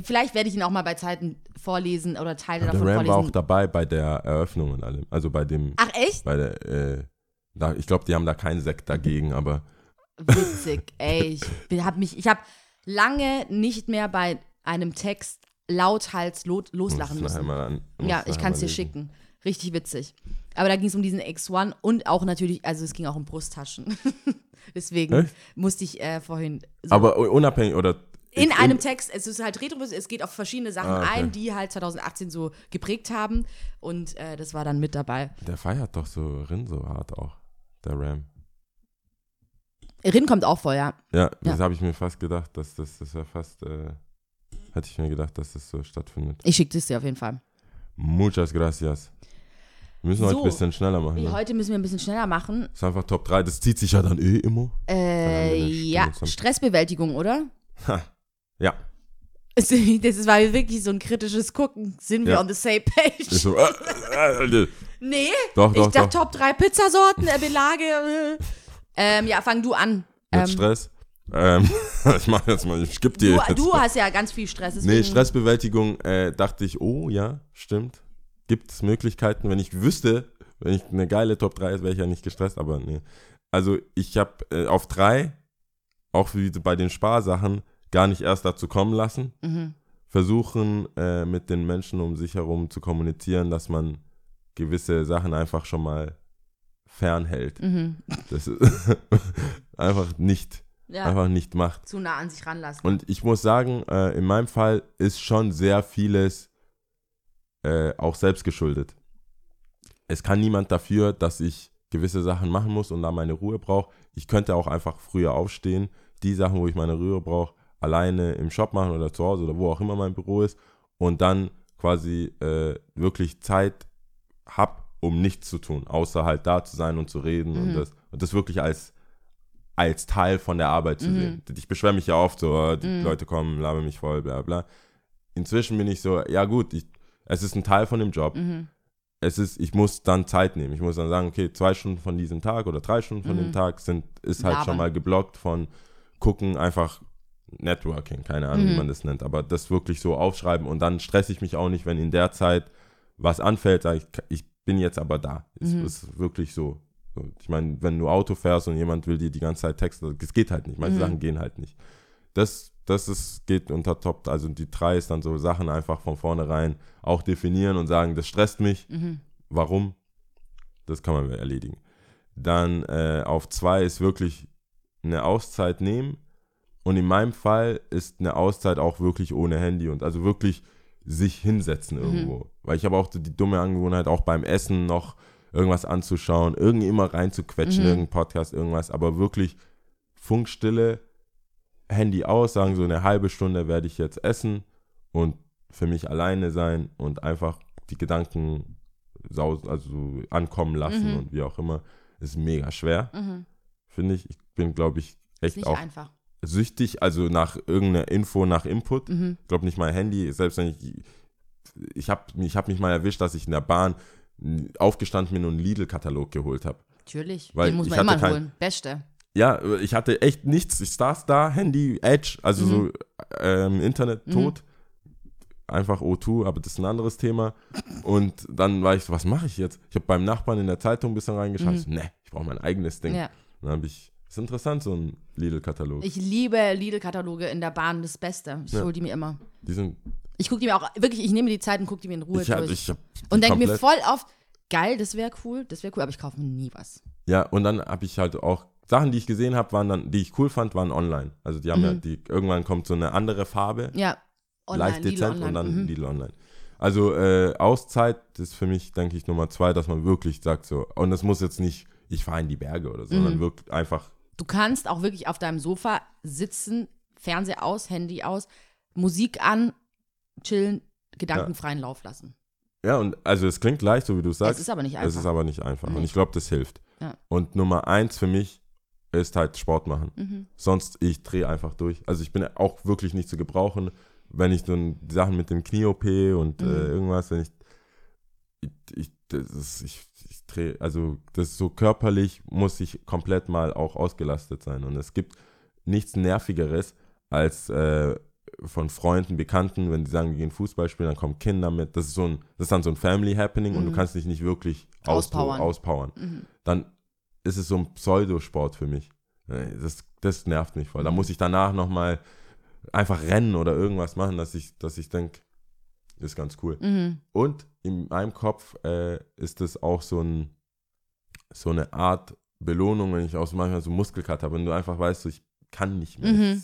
[0.02, 3.02] vielleicht werde ich ihn auch mal bei Zeiten vorlesen oder Teile Der davon Ram war
[3.02, 3.32] auch vorlesen.
[3.32, 5.06] dabei bei der Eröffnung und allem.
[5.10, 6.24] Also bei dem, Ach echt?
[6.24, 7.04] bei der, äh,
[7.54, 9.62] da, ich glaube, die haben da keinen Sekt dagegen, aber
[10.26, 10.92] Witzig.
[10.98, 12.40] Ey, ich bin- hab mich, ich habe
[12.84, 17.48] lange nicht mehr bei einem Text lauthals lo loslachen müssen.
[17.50, 19.10] an, Ja, ich kann es dir schicken.
[19.44, 20.14] Richtig witzig.
[20.54, 23.24] Aber da ging es um diesen X1 und auch natürlich, also es ging auch um
[23.24, 23.96] Brusttaschen.
[24.74, 25.34] Deswegen Echt?
[25.54, 27.96] musste ich äh, vorhin so Aber unabhängig, oder
[28.32, 31.08] in einem Text, es ist halt Retro, es geht auf verschiedene Sachen Ah, okay.
[31.14, 33.44] ein, die halt 2018 so geprägt haben
[33.80, 35.30] und äh, das war dann mit dabei.
[35.46, 37.38] Der feiert doch so Rin so hart auch,
[37.84, 38.24] der Ram.
[40.04, 40.94] Rin kommt auch vor, ja.
[41.12, 41.64] Ja, das Ja.
[41.64, 43.90] habe ich mir fast gedacht, dass das, das wäre fast, äh,
[44.72, 46.40] hätte ich mir gedacht, dass das so stattfindet.
[46.44, 47.40] Ich schicke das dir auf jeden Fall.
[47.96, 49.10] Muchas gracias.
[50.02, 50.42] Wir müssen heute So.
[50.42, 51.22] ein bisschen schneller machen.
[51.22, 51.30] Ne?
[51.30, 52.62] heute müssen wir ein bisschen schneller machen.
[52.62, 54.70] Das ist einfach Top 3, das zieht sich ja dann eh immer.
[54.86, 56.12] Äh, Dann wir ja.
[56.24, 57.44] Stressbewältigung, oder?
[57.86, 58.00] Ha.
[58.58, 58.74] Ja,
[59.56, 59.70] Das
[60.26, 61.94] war wirklich so ein kritisches Gucken.
[62.00, 62.40] Sind wir Ja.
[62.40, 63.26] on the same page?
[63.28, 63.66] so, äh,
[64.14, 64.68] äh, äh,
[65.00, 66.24] Nee, Doch, ich doch, dachte doch.
[66.24, 68.38] Top 3 Pizzasorten, äh, Belage.
[68.96, 69.18] Äh.
[69.18, 70.04] Ähm, ja, fang du an.
[70.32, 70.90] mit Ähm, Stress.
[71.32, 71.68] Ähm,
[72.16, 73.58] ich mache jetzt mal, ich gebe dir du, jetzt.
[73.58, 74.74] du hast ja ganz viel Stress.
[74.74, 78.02] Nee, Deswegen, Stressbewältigung, äh, dachte ich, oh ja, stimmt.
[78.48, 81.98] Gibt es Möglichkeiten, wenn ich wüsste, wenn ich eine geile Top 3 ist, wäre ich
[81.98, 83.00] ja nicht gestresst, aber nee.
[83.50, 85.32] Also ich habe äh, auf 3,
[86.12, 89.32] auch wie bei den Sparsachen, gar nicht erst dazu kommen lassen.
[89.42, 89.74] Mhm.
[90.08, 93.98] Versuchen äh, mit den Menschen um sich herum zu kommunizieren, dass man
[94.56, 96.16] gewisse Sachen einfach schon mal
[96.90, 97.60] fernhält.
[97.62, 97.96] Mhm.
[98.30, 98.96] Das ist
[99.76, 101.88] einfach nicht, Ja, einfach nicht macht.
[101.88, 102.86] zu nah an sich ranlassen.
[102.86, 106.50] Und ich muss sagen, äh, in meinem Fall ist schon sehr vieles
[107.62, 108.94] äh, auch selbst geschuldet.
[110.08, 113.90] Es kann niemand dafür, dass ich gewisse Sachen machen muss und da meine Ruhe brauche.
[114.14, 115.88] Ich könnte auch einfach früher aufstehen,
[116.22, 119.56] die Sachen, wo ich meine Ruhe brauche, alleine im Shop machen oder zu Hause oder
[119.56, 120.58] wo auch immer mein Büro ist
[120.98, 123.86] und dann quasi äh, wirklich Zeit
[124.46, 127.74] habe, um nichts zu tun, außer halt da zu sein und zu reden und, Mhm.
[127.74, 128.92] das, und das wirklich als,
[129.76, 131.14] als Teil von der Arbeit zu Mhm.
[131.14, 131.42] sehen.
[131.56, 133.02] Ich beschwere mich ja oft so, oh, die Mhm.
[133.02, 134.66] Leute kommen, labern mich voll, bla bla.
[135.34, 136.86] Inzwischen bin ich so, ja gut, ich,
[137.24, 138.36] es ist ein Teil von dem Job.
[138.36, 138.68] Mhm.
[139.22, 140.72] Es ist, ich muss dann Zeit nehmen.
[140.74, 143.40] Ich muss dann sagen, okay, zwei Stunden von diesem Tag oder drei Stunden von Mhm.
[143.44, 144.64] dem Tag sind, ist halt Labern.
[144.64, 145.68] schon mal geblockt von
[146.18, 147.00] gucken, einfach
[147.58, 148.76] Networking, keine Ahnung, wie Mhm.
[148.76, 151.84] man das nennt, aber das wirklich so aufschreiben und dann stresse ich mich auch nicht,
[151.84, 152.70] wenn in der Zeit
[153.16, 155.46] was anfällt, sage ich, ich bin jetzt aber da.
[155.60, 155.84] Es Mhm.
[155.84, 156.80] ist wirklich so.
[157.40, 160.32] Ich meine, wenn du Auto fährst und jemand will dir die ganze Zeit texten, das
[160.32, 160.78] geht halt nicht.
[160.78, 161.00] Manche Mhm.
[161.00, 161.76] Sachen gehen halt nicht.
[162.34, 166.16] Das, das ist, geht unter Top, also die drei ist dann so Sachen einfach von
[166.16, 168.88] vornherein auch definieren und sagen, das stresst mich.
[168.88, 169.20] Mhm.
[169.48, 169.94] Warum?
[170.86, 171.78] Das kann man erledigen.
[172.36, 174.46] Dann äh, auf zwei ist wirklich
[175.02, 176.16] eine Auszeit nehmen.
[176.82, 180.62] Und in meinem Fall ist eine Auszeit auch wirklich ohne Handy und also wirklich
[181.04, 182.50] sich hinsetzen irgendwo.
[182.62, 185.16] Weil ich habe auch die dumme Angewohnheit, auch beim Essen noch
[185.52, 187.88] irgendwas anzuschauen, irgendwie immer reinzuquetschen, Mhm.
[187.88, 189.56] irgendein Podcast, irgendwas, aber wirklich
[190.14, 191.00] Funkstille,
[191.88, 194.62] Handy aus, sagen so eine halbe Stunde werde ich jetzt essen
[195.12, 195.36] und
[195.70, 197.58] für mich alleine sein und einfach
[197.90, 198.76] die Gedanken
[199.28, 201.18] sausen, also ankommen lassen Mhm.
[201.18, 201.82] und wie auch immer,
[202.20, 203.46] ist mega schwer, Mhm.
[203.88, 204.28] finde ich.
[204.30, 206.12] Ich bin, glaube ich, echt nicht auch einfach.
[206.42, 209.08] Süchtig, also nach irgendeiner Info, nach Input.
[209.08, 209.36] Mhm.
[209.42, 210.94] Ich glaube nicht mein Handy, selbst wenn ich,
[211.94, 213.94] ich habe ich hab mich mal erwischt, dass ich in der Bahn
[214.78, 216.78] aufgestanden bin und einen Lidl-Katalog geholt habe.
[216.98, 217.50] Natürlich.
[217.54, 218.52] Weil Den muss ich man immer kein- holen.
[218.58, 219.02] Beste.
[219.36, 220.80] Ja, ich hatte echt nichts.
[220.80, 222.70] Ich saß da, Handy, Edge, also Mhm.
[222.70, 222.90] so
[223.38, 224.32] ähm, Internet Mhm.
[224.32, 224.64] tot.
[225.68, 227.54] Einfach O2, aber das ist ein anderes Thema.
[228.02, 229.78] Und dann war ich so, was mache ich jetzt?
[229.88, 231.74] Ich habe beim Nachbarn in der Zeitung ein bisschen reingeschaut.
[231.74, 231.78] Mhm.
[231.78, 233.14] So, ne, ich brauche mein eigenes Ding.
[233.14, 233.30] Ja.
[233.62, 236.04] Dann habe ich, ist interessant, so ein Lidl-Katalog.
[236.04, 238.62] Ich liebe Lidl-Kataloge in der Bahn, das Beste.
[238.66, 238.82] Ich Ja.
[238.82, 239.38] hole die mir immer.
[239.62, 239.96] Die sind,
[240.38, 242.14] Ich gucke die mir auch, wirklich, ich nehme mir die Zeit und gucke die mir
[242.14, 242.70] in Ruhe ich, hab- durch.
[242.70, 242.94] ich
[243.30, 244.26] und denke mir voll oft,
[244.70, 247.02] geil, das wäre cool, das wäre cool, aber ich kaufe mir nie was.
[247.26, 250.22] Ja, und dann habe ich halt auch Sachen, die ich gesehen habe, waren dann, die
[250.22, 251.32] ich cool fand, waren online.
[251.44, 252.00] Also die haben ja, Mhm.
[252.00, 254.16] die, irgendwann kommt so eine andere Farbe, Ja,
[254.66, 255.46] online, leicht dezent online.
[255.48, 255.86] und dann mhm.
[255.88, 256.32] Lidl online.
[256.78, 260.86] Also äh, Auszeit ist für mich, denke ich, Nummer zwei, dass man wirklich sagt so,
[260.94, 263.40] und das muss jetzt nicht, ich fahre in die Berge oder so, sondern Mhm.
[263.40, 264.10] wirklich einfach,
[264.40, 268.48] Du kannst auch wirklich auf deinem Sofa sitzen, Fernseher aus, Handy aus,
[268.94, 269.74] Musik an,
[270.42, 270.80] chillen,
[271.18, 272.34] gedankenfreien Lauf lassen.
[272.82, 274.54] ja, und also es klingt leicht, so wie du sagst.
[274.54, 275.20] es ist aber nicht Es einfach.
[275.20, 275.88] ist aber nicht einfach.
[275.88, 276.04] Und Nee.
[276.04, 276.80] ich glaube, das hilft.
[277.02, 277.18] Ja.
[277.28, 278.62] Und Nummer eins für mich
[279.12, 280.10] ist halt Sport machen.
[280.16, 280.46] mhm.
[280.56, 282.02] Sonst, ich drehe einfach durch.
[282.06, 283.90] Also ich bin auch wirklich nicht zu gebrauchen,
[284.30, 286.66] wenn ich dann Sachen mit dem Knie-OP und Mhm.
[286.66, 287.50] äh, irgendwas, wenn ich,
[288.62, 290.08] ich, ich, das ist, ich,
[290.78, 294.84] also das ist so körperlich muss ich komplett mal auch ausgelastet sein.
[294.84, 295.36] Und es gibt
[295.84, 296.94] nichts Nervigeres
[297.30, 298.16] als äh,
[298.64, 301.96] von Freunden, Bekannten, wenn die sagen, wir gehen Fußball spielen, dann kommen Kinder mit.
[301.96, 303.94] Das ist so ein, das ist dann so ein Family Happening und du Mhm.
[303.94, 305.60] kannst dich nicht wirklich auspowern.
[305.60, 306.10] Auspowern.
[306.10, 306.12] auspowern.
[306.16, 306.46] Mhm.
[306.64, 306.84] Dann
[307.44, 309.08] ist es so ein Pseudosport für mich.
[309.48, 311.04] Äh, Das, das nervt mich voll.
[311.04, 311.16] Da Mhm.
[311.16, 312.20] muss ich danach nochmal
[312.92, 315.40] einfach rennen oder irgendwas machen, dass ich, dass ich denke,
[316.20, 316.78] ist ganz cool.
[316.80, 317.20] Mhm.
[317.32, 320.50] Und in meinem Kopf äh, ist es auch so, ein,
[321.52, 324.98] so eine Art Belohnung, wenn ich auch so manchmal so Muskelkater habe, wenn du einfach
[324.98, 326.32] weißt, so, ich kann nicht mehr.
[326.32, 326.62] Mhm.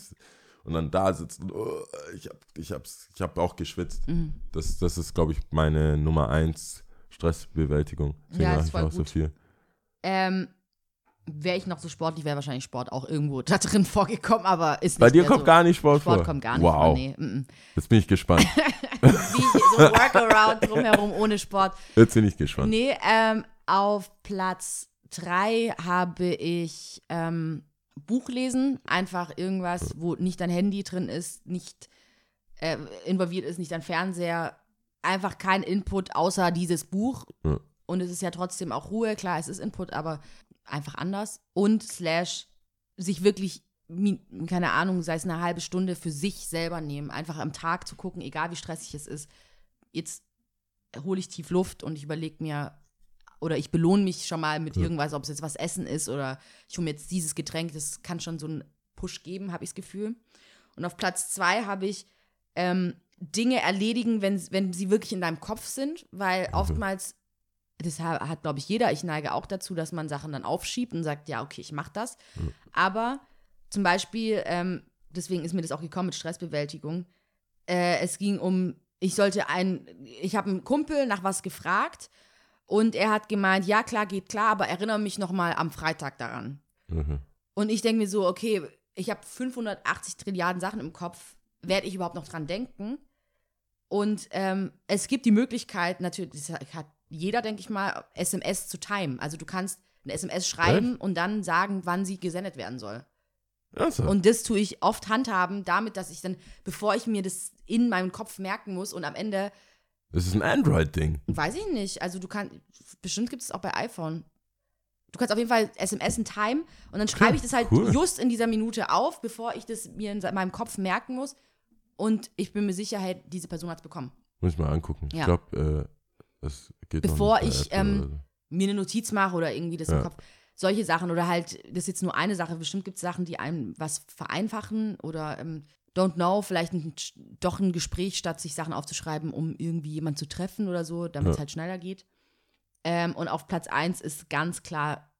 [0.63, 1.83] Und dann da sitzt und oh,
[2.13, 4.07] ich habe ich hab's, ich hab auch geschwitzt.
[4.07, 4.33] Mhm.
[4.51, 8.15] Das, das ist, glaube ich, meine Nummer eins Stressbewältigung.
[8.29, 9.09] Deswegen Ja, mache ich auch so gut.
[9.09, 9.31] viel.
[10.03, 10.49] Ähm,
[11.25, 14.99] wäre ich noch so sportlich, wäre wahrscheinlich Sport auch irgendwo da drin vorgekommen, aber ist
[14.99, 15.45] Bei dir kommt so.
[15.45, 16.25] gar nicht Sport, Sport vor.
[16.25, 16.73] kommt gar nicht wow.
[16.73, 16.93] vor.
[16.93, 17.45] Nee, mm, mm.
[17.75, 18.45] Jetzt bin ich gespannt.
[19.01, 19.41] Wie
[19.75, 21.77] so ein Workaround drumherum ohne Sport.
[21.95, 22.69] Jetzt bin ich gespannt.
[22.69, 27.63] Nee, ähm, auf Platz drei habe ich ähm,
[27.95, 28.79] Buch lesen.
[28.85, 31.89] Einfach irgendwas, wo nicht dein Handy drin ist, nicht
[32.59, 34.57] äh, involviert ist, nicht dein Fernseher.
[35.01, 37.25] Einfach kein Input außer dieses Buch.
[37.43, 37.59] Ja.
[37.85, 39.15] Und es ist ja trotzdem auch Ruhe.
[39.15, 40.19] Klar, es ist Input, aber
[40.65, 41.41] einfach anders.
[41.53, 42.47] Und slash
[42.97, 43.63] sich wirklich,
[44.47, 47.09] keine Ahnung, sei es eine halbe Stunde für sich selber nehmen.
[47.11, 49.29] Einfach am Tag zu gucken, egal wie stressig es ist.
[49.93, 50.23] Jetzt
[51.03, 52.77] hole ich tief Luft und ich überlege mir,
[53.39, 54.83] oder ich belohne mich schon mal mit Ja.
[54.83, 58.01] irgendwas, ob es jetzt was Essen ist oder ich hole mir jetzt dieses Getränk, das
[58.01, 58.63] kann schon so einen
[58.95, 60.15] Push geben, habe ich das Gefühl.
[60.75, 62.07] Und auf Platz zwei habe ich
[62.55, 67.15] ähm, Dinge erledigen, wenn, wenn sie wirklich in deinem Kopf sind, weil oftmals,
[67.77, 70.93] das ha- hat, glaube ich, jeder, ich neige auch dazu, dass man Sachen dann aufschiebt
[70.93, 72.17] und sagt, ja, okay, ich mache das.
[72.73, 73.19] Aber
[73.69, 77.05] zum Beispiel, ähm, deswegen ist mir das auch gekommen mit Stressbewältigung,
[77.67, 79.87] äh, es ging um, ich sollte ein,
[80.21, 82.09] ich habe einen Kumpel nach was gefragt
[82.65, 86.17] und er hat gemeint, ja klar, geht klar, aber erinnere mich noch mal am Freitag
[86.17, 86.61] daran.
[86.87, 87.19] Mhm.
[87.53, 88.61] Und ich denke mir so, okay,
[88.95, 92.97] ich habe 580 Trilliarden Sachen im Kopf, werde ich überhaupt noch dran denken?
[93.89, 98.77] Und ähm, es gibt die Möglichkeit, natürlich, das hat jeder, denke ich mal, SMS zu
[98.79, 99.19] timen.
[99.19, 103.05] Also du kannst eine SMS schreiben und dann sagen, wann sie gesendet werden soll.
[103.79, 107.51] Also, Und das tue ich oft handhaben, damit, dass ich dann, bevor ich mir das
[107.65, 109.51] in meinem Kopf merken muss und am Ende,
[110.11, 111.19] das ist ein Android-Ding.
[111.27, 112.55] weiß ich nicht, also du kannst,
[113.01, 114.23] bestimmt gibt es auch bei iPhone.
[115.11, 117.91] Du kannst auf jeden Fall SMS in Time und dann schreibe ich das halt cool.
[117.93, 121.35] just in dieser Minute auf, bevor ich das mir in meinem Kopf merken muss.
[121.95, 124.11] Und ich bin mir sicher, hey, diese Person hat es bekommen.
[124.39, 125.09] Muss ich mal angucken.
[125.13, 125.19] Ja.
[125.21, 128.19] Ich glaube, äh, das geht Bevor ich, ähm.
[128.49, 129.97] Mir eine Notiz mache oder irgendwie das Ja.
[129.97, 130.15] im Kopf.
[130.59, 133.37] Solche Sachen oder halt, das ist jetzt nur eine Sache, bestimmt gibt es Sachen, die
[133.39, 136.93] einem was vereinfachen oder ähm, don't know, vielleicht ein,
[137.39, 141.29] doch ein Gespräch, statt sich Sachen aufzuschreiben, um irgendwie jemanden zu treffen oder so, damit
[141.31, 141.39] es Ja.
[141.41, 142.05] halt schneller geht.
[142.83, 145.11] Ähm, und auf Platz 1 ist ganz klar,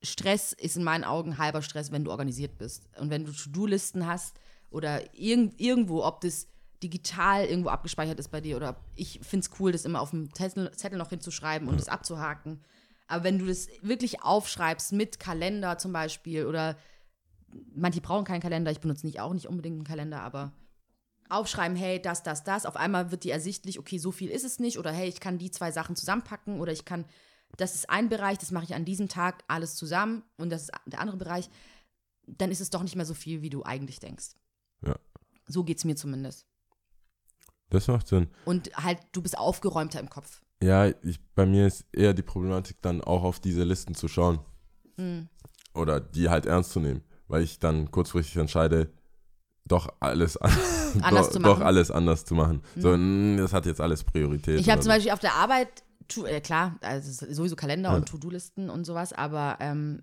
[0.00, 2.88] Stress ist in meinen Augen halber Stress, wenn du organisiert bist.
[3.00, 4.38] Und wenn du To-Do-Listen hast
[4.70, 6.46] oder irgend, irgendwo, ob das
[6.84, 10.32] digital irgendwo abgespeichert ist bei dir oder ich finde es cool, das immer auf dem
[10.32, 12.60] Zettel, Zettel noch hinzuschreiben und es abzuhaken.
[13.08, 16.76] Aber wenn du das wirklich aufschreibst mit Kalender zum Beispiel oder
[17.74, 20.52] manche brauchen keinen Kalender, ich benutze nicht auch nicht unbedingt einen Kalender, aber
[21.30, 22.66] aufschreiben, hey, das, das, das.
[22.66, 25.38] Auf einmal wird dir ersichtlich, okay, so viel ist es nicht oder hey, ich kann
[25.38, 27.06] die zwei Sachen zusammenpacken oder ich kann,
[27.56, 30.72] das ist ein Bereich, das mache ich an diesem Tag alles zusammen und das ist
[30.86, 31.48] der andere Bereich.
[32.26, 34.36] Dann ist es doch nicht mehr so viel, wie du eigentlich denkst.
[34.82, 34.96] Ja.
[35.46, 36.46] So geht es mir zumindest.
[37.70, 38.28] Das macht Sinn.
[38.44, 40.42] Und halt, du bist aufgeräumter im Kopf.
[40.62, 44.40] Ja, ich, bei mir ist eher die Problematik, dann auch auf diese Listen zu schauen.
[44.96, 45.28] Hm.
[45.74, 47.02] Oder die halt ernst zu nehmen.
[47.28, 48.90] Weil ich dann kurzfristig entscheide,
[49.66, 50.50] doch alles, an,
[51.02, 51.66] Anders doch, zu doch machen.
[51.66, 52.62] alles anders zu machen.
[52.74, 54.58] So, mm, das hat jetzt alles Priorität.
[54.58, 54.94] Ich habe zum so.
[54.96, 55.68] Beispiel auf der Arbeit,
[56.08, 57.96] tu, äh, klar, also sowieso Kalender Ja.
[57.96, 60.02] und To-Do-Listen und sowas, aber ähm,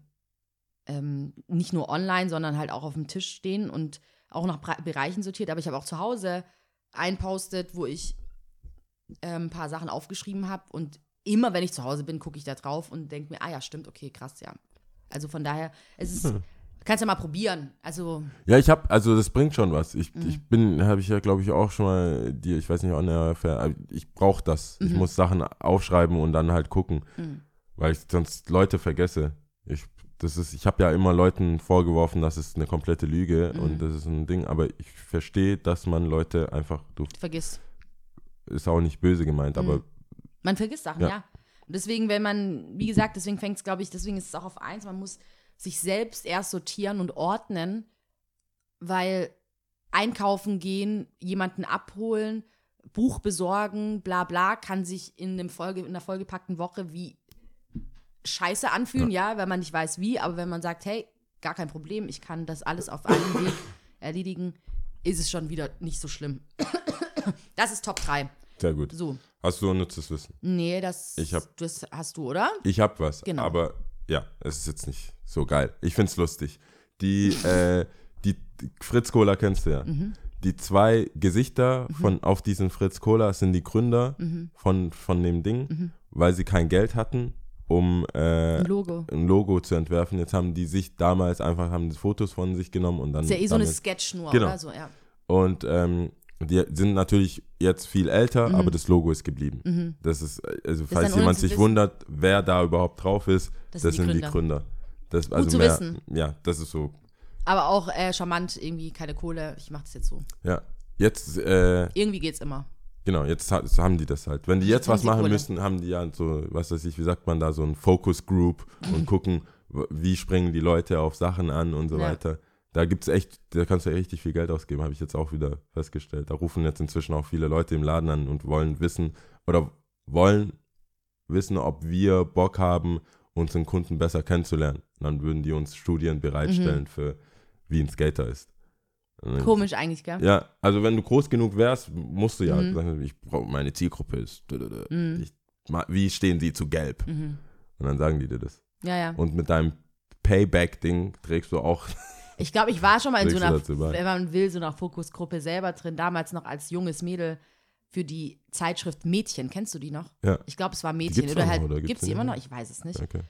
[0.85, 5.23] ähm, nicht nur online, sondern halt auch auf dem Tisch stehen und auch nach Bereichen
[5.23, 5.49] sortiert.
[5.49, 6.43] Aber ich habe auch zu Hause
[6.91, 8.15] ein Post-it, wo ich
[9.21, 12.43] ähm, ein paar Sachen aufgeschrieben habe und immer, wenn ich zu Hause bin, gucke ich
[12.43, 14.53] da drauf und denke mir, ah ja, stimmt, okay, krass, ja.
[15.09, 16.43] Also von daher, es ist, Hm.
[16.83, 17.71] kannst ja mal probieren.
[17.81, 19.95] Also, Ja, ich habe, also das bringt schon was.
[19.95, 20.27] Ich, Mhm.
[20.27, 23.09] ich bin, habe ich ja, glaube ich, auch schon mal dir, ich weiß nicht, on
[23.09, 24.77] aber ich brauche das.
[24.81, 24.97] Ich Mhm.
[24.99, 27.41] muss Sachen aufschreiben und dann halt gucken, Mhm.
[27.75, 29.31] weil ich sonst Leute vergesse.
[29.65, 29.83] Ich,
[30.19, 33.59] das ist, ich habe ja immer Leuten vorgeworfen, das ist eine komplette Lüge Mhm.
[33.59, 37.59] und das ist ein Ding, aber ich verstehe, dass man Leute einfach, du vergiss.
[38.47, 39.83] Ist auch nicht böse gemeint, aber Mhm.
[40.43, 41.09] Man vergisst Sachen, Ja.
[41.09, 41.23] ja.
[41.67, 44.43] Und deswegen, wenn man, wie gesagt, deswegen fängt es, glaube ich, deswegen ist es auch
[44.45, 45.17] auf eins, man muss
[45.57, 47.85] sich selbst erst sortieren und ordnen,
[48.79, 49.33] weil
[49.89, 52.43] einkaufen gehen, jemanden abholen,
[52.93, 57.17] Buch besorgen, bla bla, kann sich in, einem Folge, in einer vollgepackten Woche wie
[58.25, 59.37] scheiße anfühlen, ja.
[59.37, 61.07] wenn man nicht weiß wie, aber wenn man sagt, hey,
[61.41, 63.53] gar kein Problem, ich kann das alles auf einem Weg
[63.99, 64.53] erledigen,
[65.03, 66.41] ist es schon wieder nicht so schlimm.
[67.55, 68.29] Das ist Top 3.
[68.59, 68.91] sehr gut.
[68.93, 69.17] So.
[69.43, 70.33] Hast du unnützes Wissen?
[70.41, 72.49] Nee, das, Ich hab- das hast du, oder?
[72.63, 73.43] Ich habe was, Genau.
[73.43, 73.73] aber
[74.09, 75.73] ja, es ist jetzt nicht so geil.
[75.81, 76.59] Ich find's lustig.
[77.01, 77.85] Die, äh,
[78.25, 78.35] die
[78.81, 79.83] Fritz Cola kennst du ja.
[79.83, 80.13] Mhm.
[80.43, 84.51] Die zwei Gesichter von auf diesem Fritz Cola sind die Gründer Mhm.
[84.55, 87.33] von, von dem Ding, weil sie kein Geld hatten,
[87.67, 89.05] um äh, Ein Logo.
[89.11, 90.19] ein Logo zu entwerfen.
[90.19, 93.37] Jetzt haben die sich damals einfach haben Fotos von sich genommen und dann ist ja
[93.37, 94.45] eh so eine Sketch nur, Genau.
[94.47, 94.57] oder?
[94.59, 94.89] So, ja.
[95.27, 96.11] und ähm,
[96.41, 99.95] die sind natürlich jetzt viel älter, aber das Logo ist geblieben.
[100.01, 100.87] Das ist, also Mhm.
[100.89, 101.61] ist falls jemand sich Wissen.
[101.61, 104.65] wundert, wer da überhaupt drauf ist, Das das, sind die sind die Gründer.
[105.09, 106.01] Das, also zu mehr, wissen.
[106.11, 106.91] Ja, das ist so.
[107.45, 109.55] Aber auch äh, charmant, irgendwie keine Kohle.
[109.57, 110.23] Ich mach das jetzt so.
[110.43, 110.61] Ja,
[110.97, 112.65] jetzt, äh, Irgendwie geht's immer.
[113.05, 114.47] genau, jetzt haben die das halt.
[114.47, 115.29] Wenn die jetzt was machen Kohle.
[115.31, 118.25] müssen, haben die ja so, was weiß ich, wie sagt man da, so ein Focus
[118.25, 119.43] Group und gucken,
[119.89, 122.09] wie springen die Leute auf Sachen an und so Ja.
[122.09, 122.39] weiter.
[122.75, 125.59] Da gibt's echt, da kannst du richtig viel Geld ausgeben, habe ich jetzt auch wieder
[125.71, 126.29] festgestellt.
[126.29, 129.13] Da rufen jetzt inzwischen auch viele Leute im Laden an und wollen wissen
[129.47, 129.71] oder
[130.07, 130.51] wollen
[131.29, 132.99] wissen, ob wir Bock haben,
[133.33, 134.79] unseren Kunden besser kennenzulernen.
[134.99, 137.17] Und dann würden die uns Studien bereitstellen für,
[137.69, 138.49] wie ein Skater ist.
[139.45, 140.21] Komisch eigentlich, gell?
[140.21, 142.73] ja, also wenn du groß genug wärst, musst du ja Mhm.
[142.73, 144.43] sagen, ich brauche meine Zielgruppe ist.
[144.89, 145.21] Mhm.
[145.23, 145.33] Ich,
[145.87, 147.07] wie stehen sie zu gelb?
[147.07, 147.37] Mhm.
[147.77, 148.61] Und dann sagen die dir das.
[148.83, 149.11] Ja, ja.
[149.11, 149.71] Und mit deinem
[150.23, 151.87] Payback-Ding trägst du auch.
[152.37, 155.41] Ich glaube, ich war schon mal in so einer, wenn man will, so einer Fokusgruppe
[155.41, 155.95] selber drin.
[155.95, 157.39] Damals noch als junges Mädel
[157.89, 159.49] für die Zeitschrift Mädchen.
[159.49, 160.11] Kennst du die noch?
[160.23, 160.39] Ja.
[160.45, 161.15] Ich glaube, es war Mädchen.
[161.21, 162.35] gibt's Oder noch, halt, oder gibt's gibt's die immer noch?
[162.35, 162.43] noch?
[162.43, 163.01] Ich weiß es nicht.
[163.01, 163.21] Okay.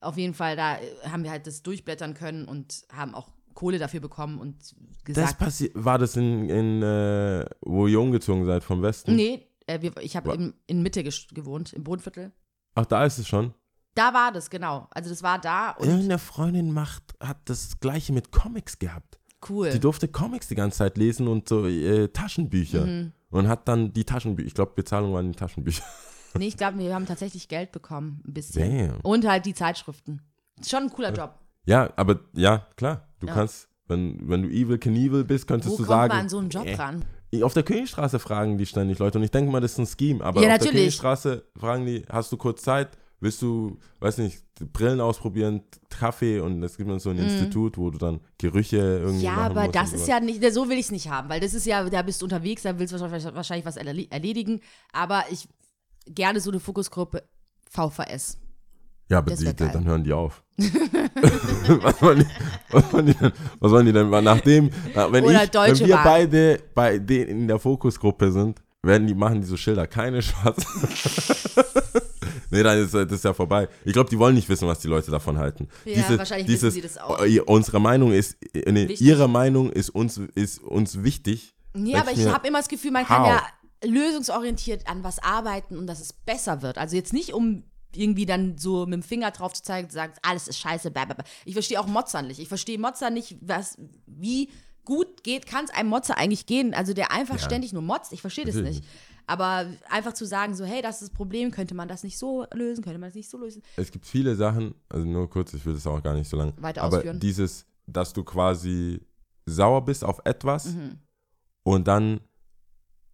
[0.00, 0.80] Auf jeden Fall, da äh,
[1.10, 5.40] haben wir halt das durchblättern können und haben auch Kohle dafür bekommen und Das gesagt,
[5.42, 9.14] passi- war das in, in äh, wo ihr umgezogen seid vom Westen?
[9.16, 12.32] nee, äh, wir, ich habe in, in Mitte gewohnt, im Bodenviertel.
[12.74, 13.52] Ach, da ist es schon.
[13.94, 14.86] Da war das, genau.
[14.90, 19.18] Also das war da und Irgendeine Freundin macht, hat das gleiche mit Comics gehabt.
[19.48, 19.70] cool.
[19.70, 22.86] Die durfte Comics die ganze Zeit lesen und so äh, Taschenbücher.
[22.86, 23.12] Mhm.
[23.30, 25.82] Und hat dann die Taschenbücher, ich glaube, Bezahlung waren die Taschenbücher.
[26.38, 28.88] Nee, ich glaube, wir haben tatsächlich Geld bekommen, ein bisschen.
[28.92, 29.00] Damn.
[29.00, 30.22] Und halt die Zeitschriften.
[30.60, 31.34] Ist schon ein cooler Job.
[31.64, 33.08] Ja, aber ja, klar.
[33.18, 33.34] Du Ja.
[33.34, 36.08] kannst, wenn, wenn du Evil Knievel bist, könntest Wo du kommt sagen.
[36.10, 37.04] man an so einen Job äh, ran?
[37.42, 40.24] Auf der Königstraße fragen die ständig Leute und ich denke mal, das ist ein Scheme.
[40.24, 40.70] Aber Ja, auf natürlich.
[40.72, 42.96] der Königstraße fragen die, hast du kurz Zeit?
[43.22, 44.42] Willst du, weiß nicht,
[44.72, 49.24] Brillen ausprobieren, Kaffee und es gibt dann so ein Institut, wo du dann Gerüche irgendwie.
[49.24, 51.66] Ja, aber das ist ja nicht, so will ich es nicht haben, weil das ist
[51.66, 54.60] ja, da bist du unterwegs, da willst du wahrscheinlich, wahrscheinlich was erle- erledigen,
[54.92, 55.46] aber ich
[56.06, 57.22] gerne so eine Fokusgruppe
[57.70, 58.38] VVS.
[59.10, 60.42] Ja, aber die, dann hören die auf.
[60.56, 62.26] was, wollen die,
[62.70, 64.08] was, wollen die denn, was wollen die denn?
[64.08, 66.04] Nachdem, äh, wenn, Oder ich, wenn wir Bahn.
[66.04, 70.54] beide bei denen in der Fokusgruppe sind, werden die machen diese Schilder keine Spaß.
[72.50, 73.68] nee, dann ist das ist ja vorbei.
[73.84, 75.68] Ich glaube, die wollen nicht wissen, was die Leute davon halten.
[75.84, 77.20] Ja, wahrscheinlich wissen sie das auch.
[77.46, 79.06] Unsere Meinung ist, äh, nee, Wichtig.
[79.06, 81.54] ihre Meinung ist uns, ist uns wichtig.
[81.74, 83.28] Nee, aber ich mir, habe immer das Gefühl, man kann how?
[83.28, 83.42] ja
[83.82, 86.78] lösungsorientiert an was arbeiten und dass es besser wird.
[86.78, 90.12] Also jetzt nicht, um irgendwie dann so mit dem Finger drauf zu zeigen, zu sagen,
[90.22, 91.24] alles ist scheiße, bla, bla, bla.
[91.44, 92.38] Ich verstehe auch Mozart nicht.
[92.38, 94.50] Ich verstehe Mozart nicht, was, wie
[94.84, 96.74] gut geht, kann es einem Mozart eigentlich gehen.
[96.74, 97.44] Also der einfach Ja.
[97.44, 98.84] ständig nur motzt, ich verstehe das nicht.
[99.30, 102.46] Aber einfach zu sagen, so, hey, das ist das Problem, könnte man das nicht so
[102.52, 103.62] lösen, könnte man das nicht so lösen.
[103.76, 106.52] Es gibt viele Sachen, also nur kurz, ich will das auch gar nicht so lange.
[106.60, 107.20] Weiter aber ausführen.
[107.20, 109.00] dieses, dass du quasi
[109.46, 110.98] sauer bist auf etwas Mhm.
[111.62, 112.20] und dann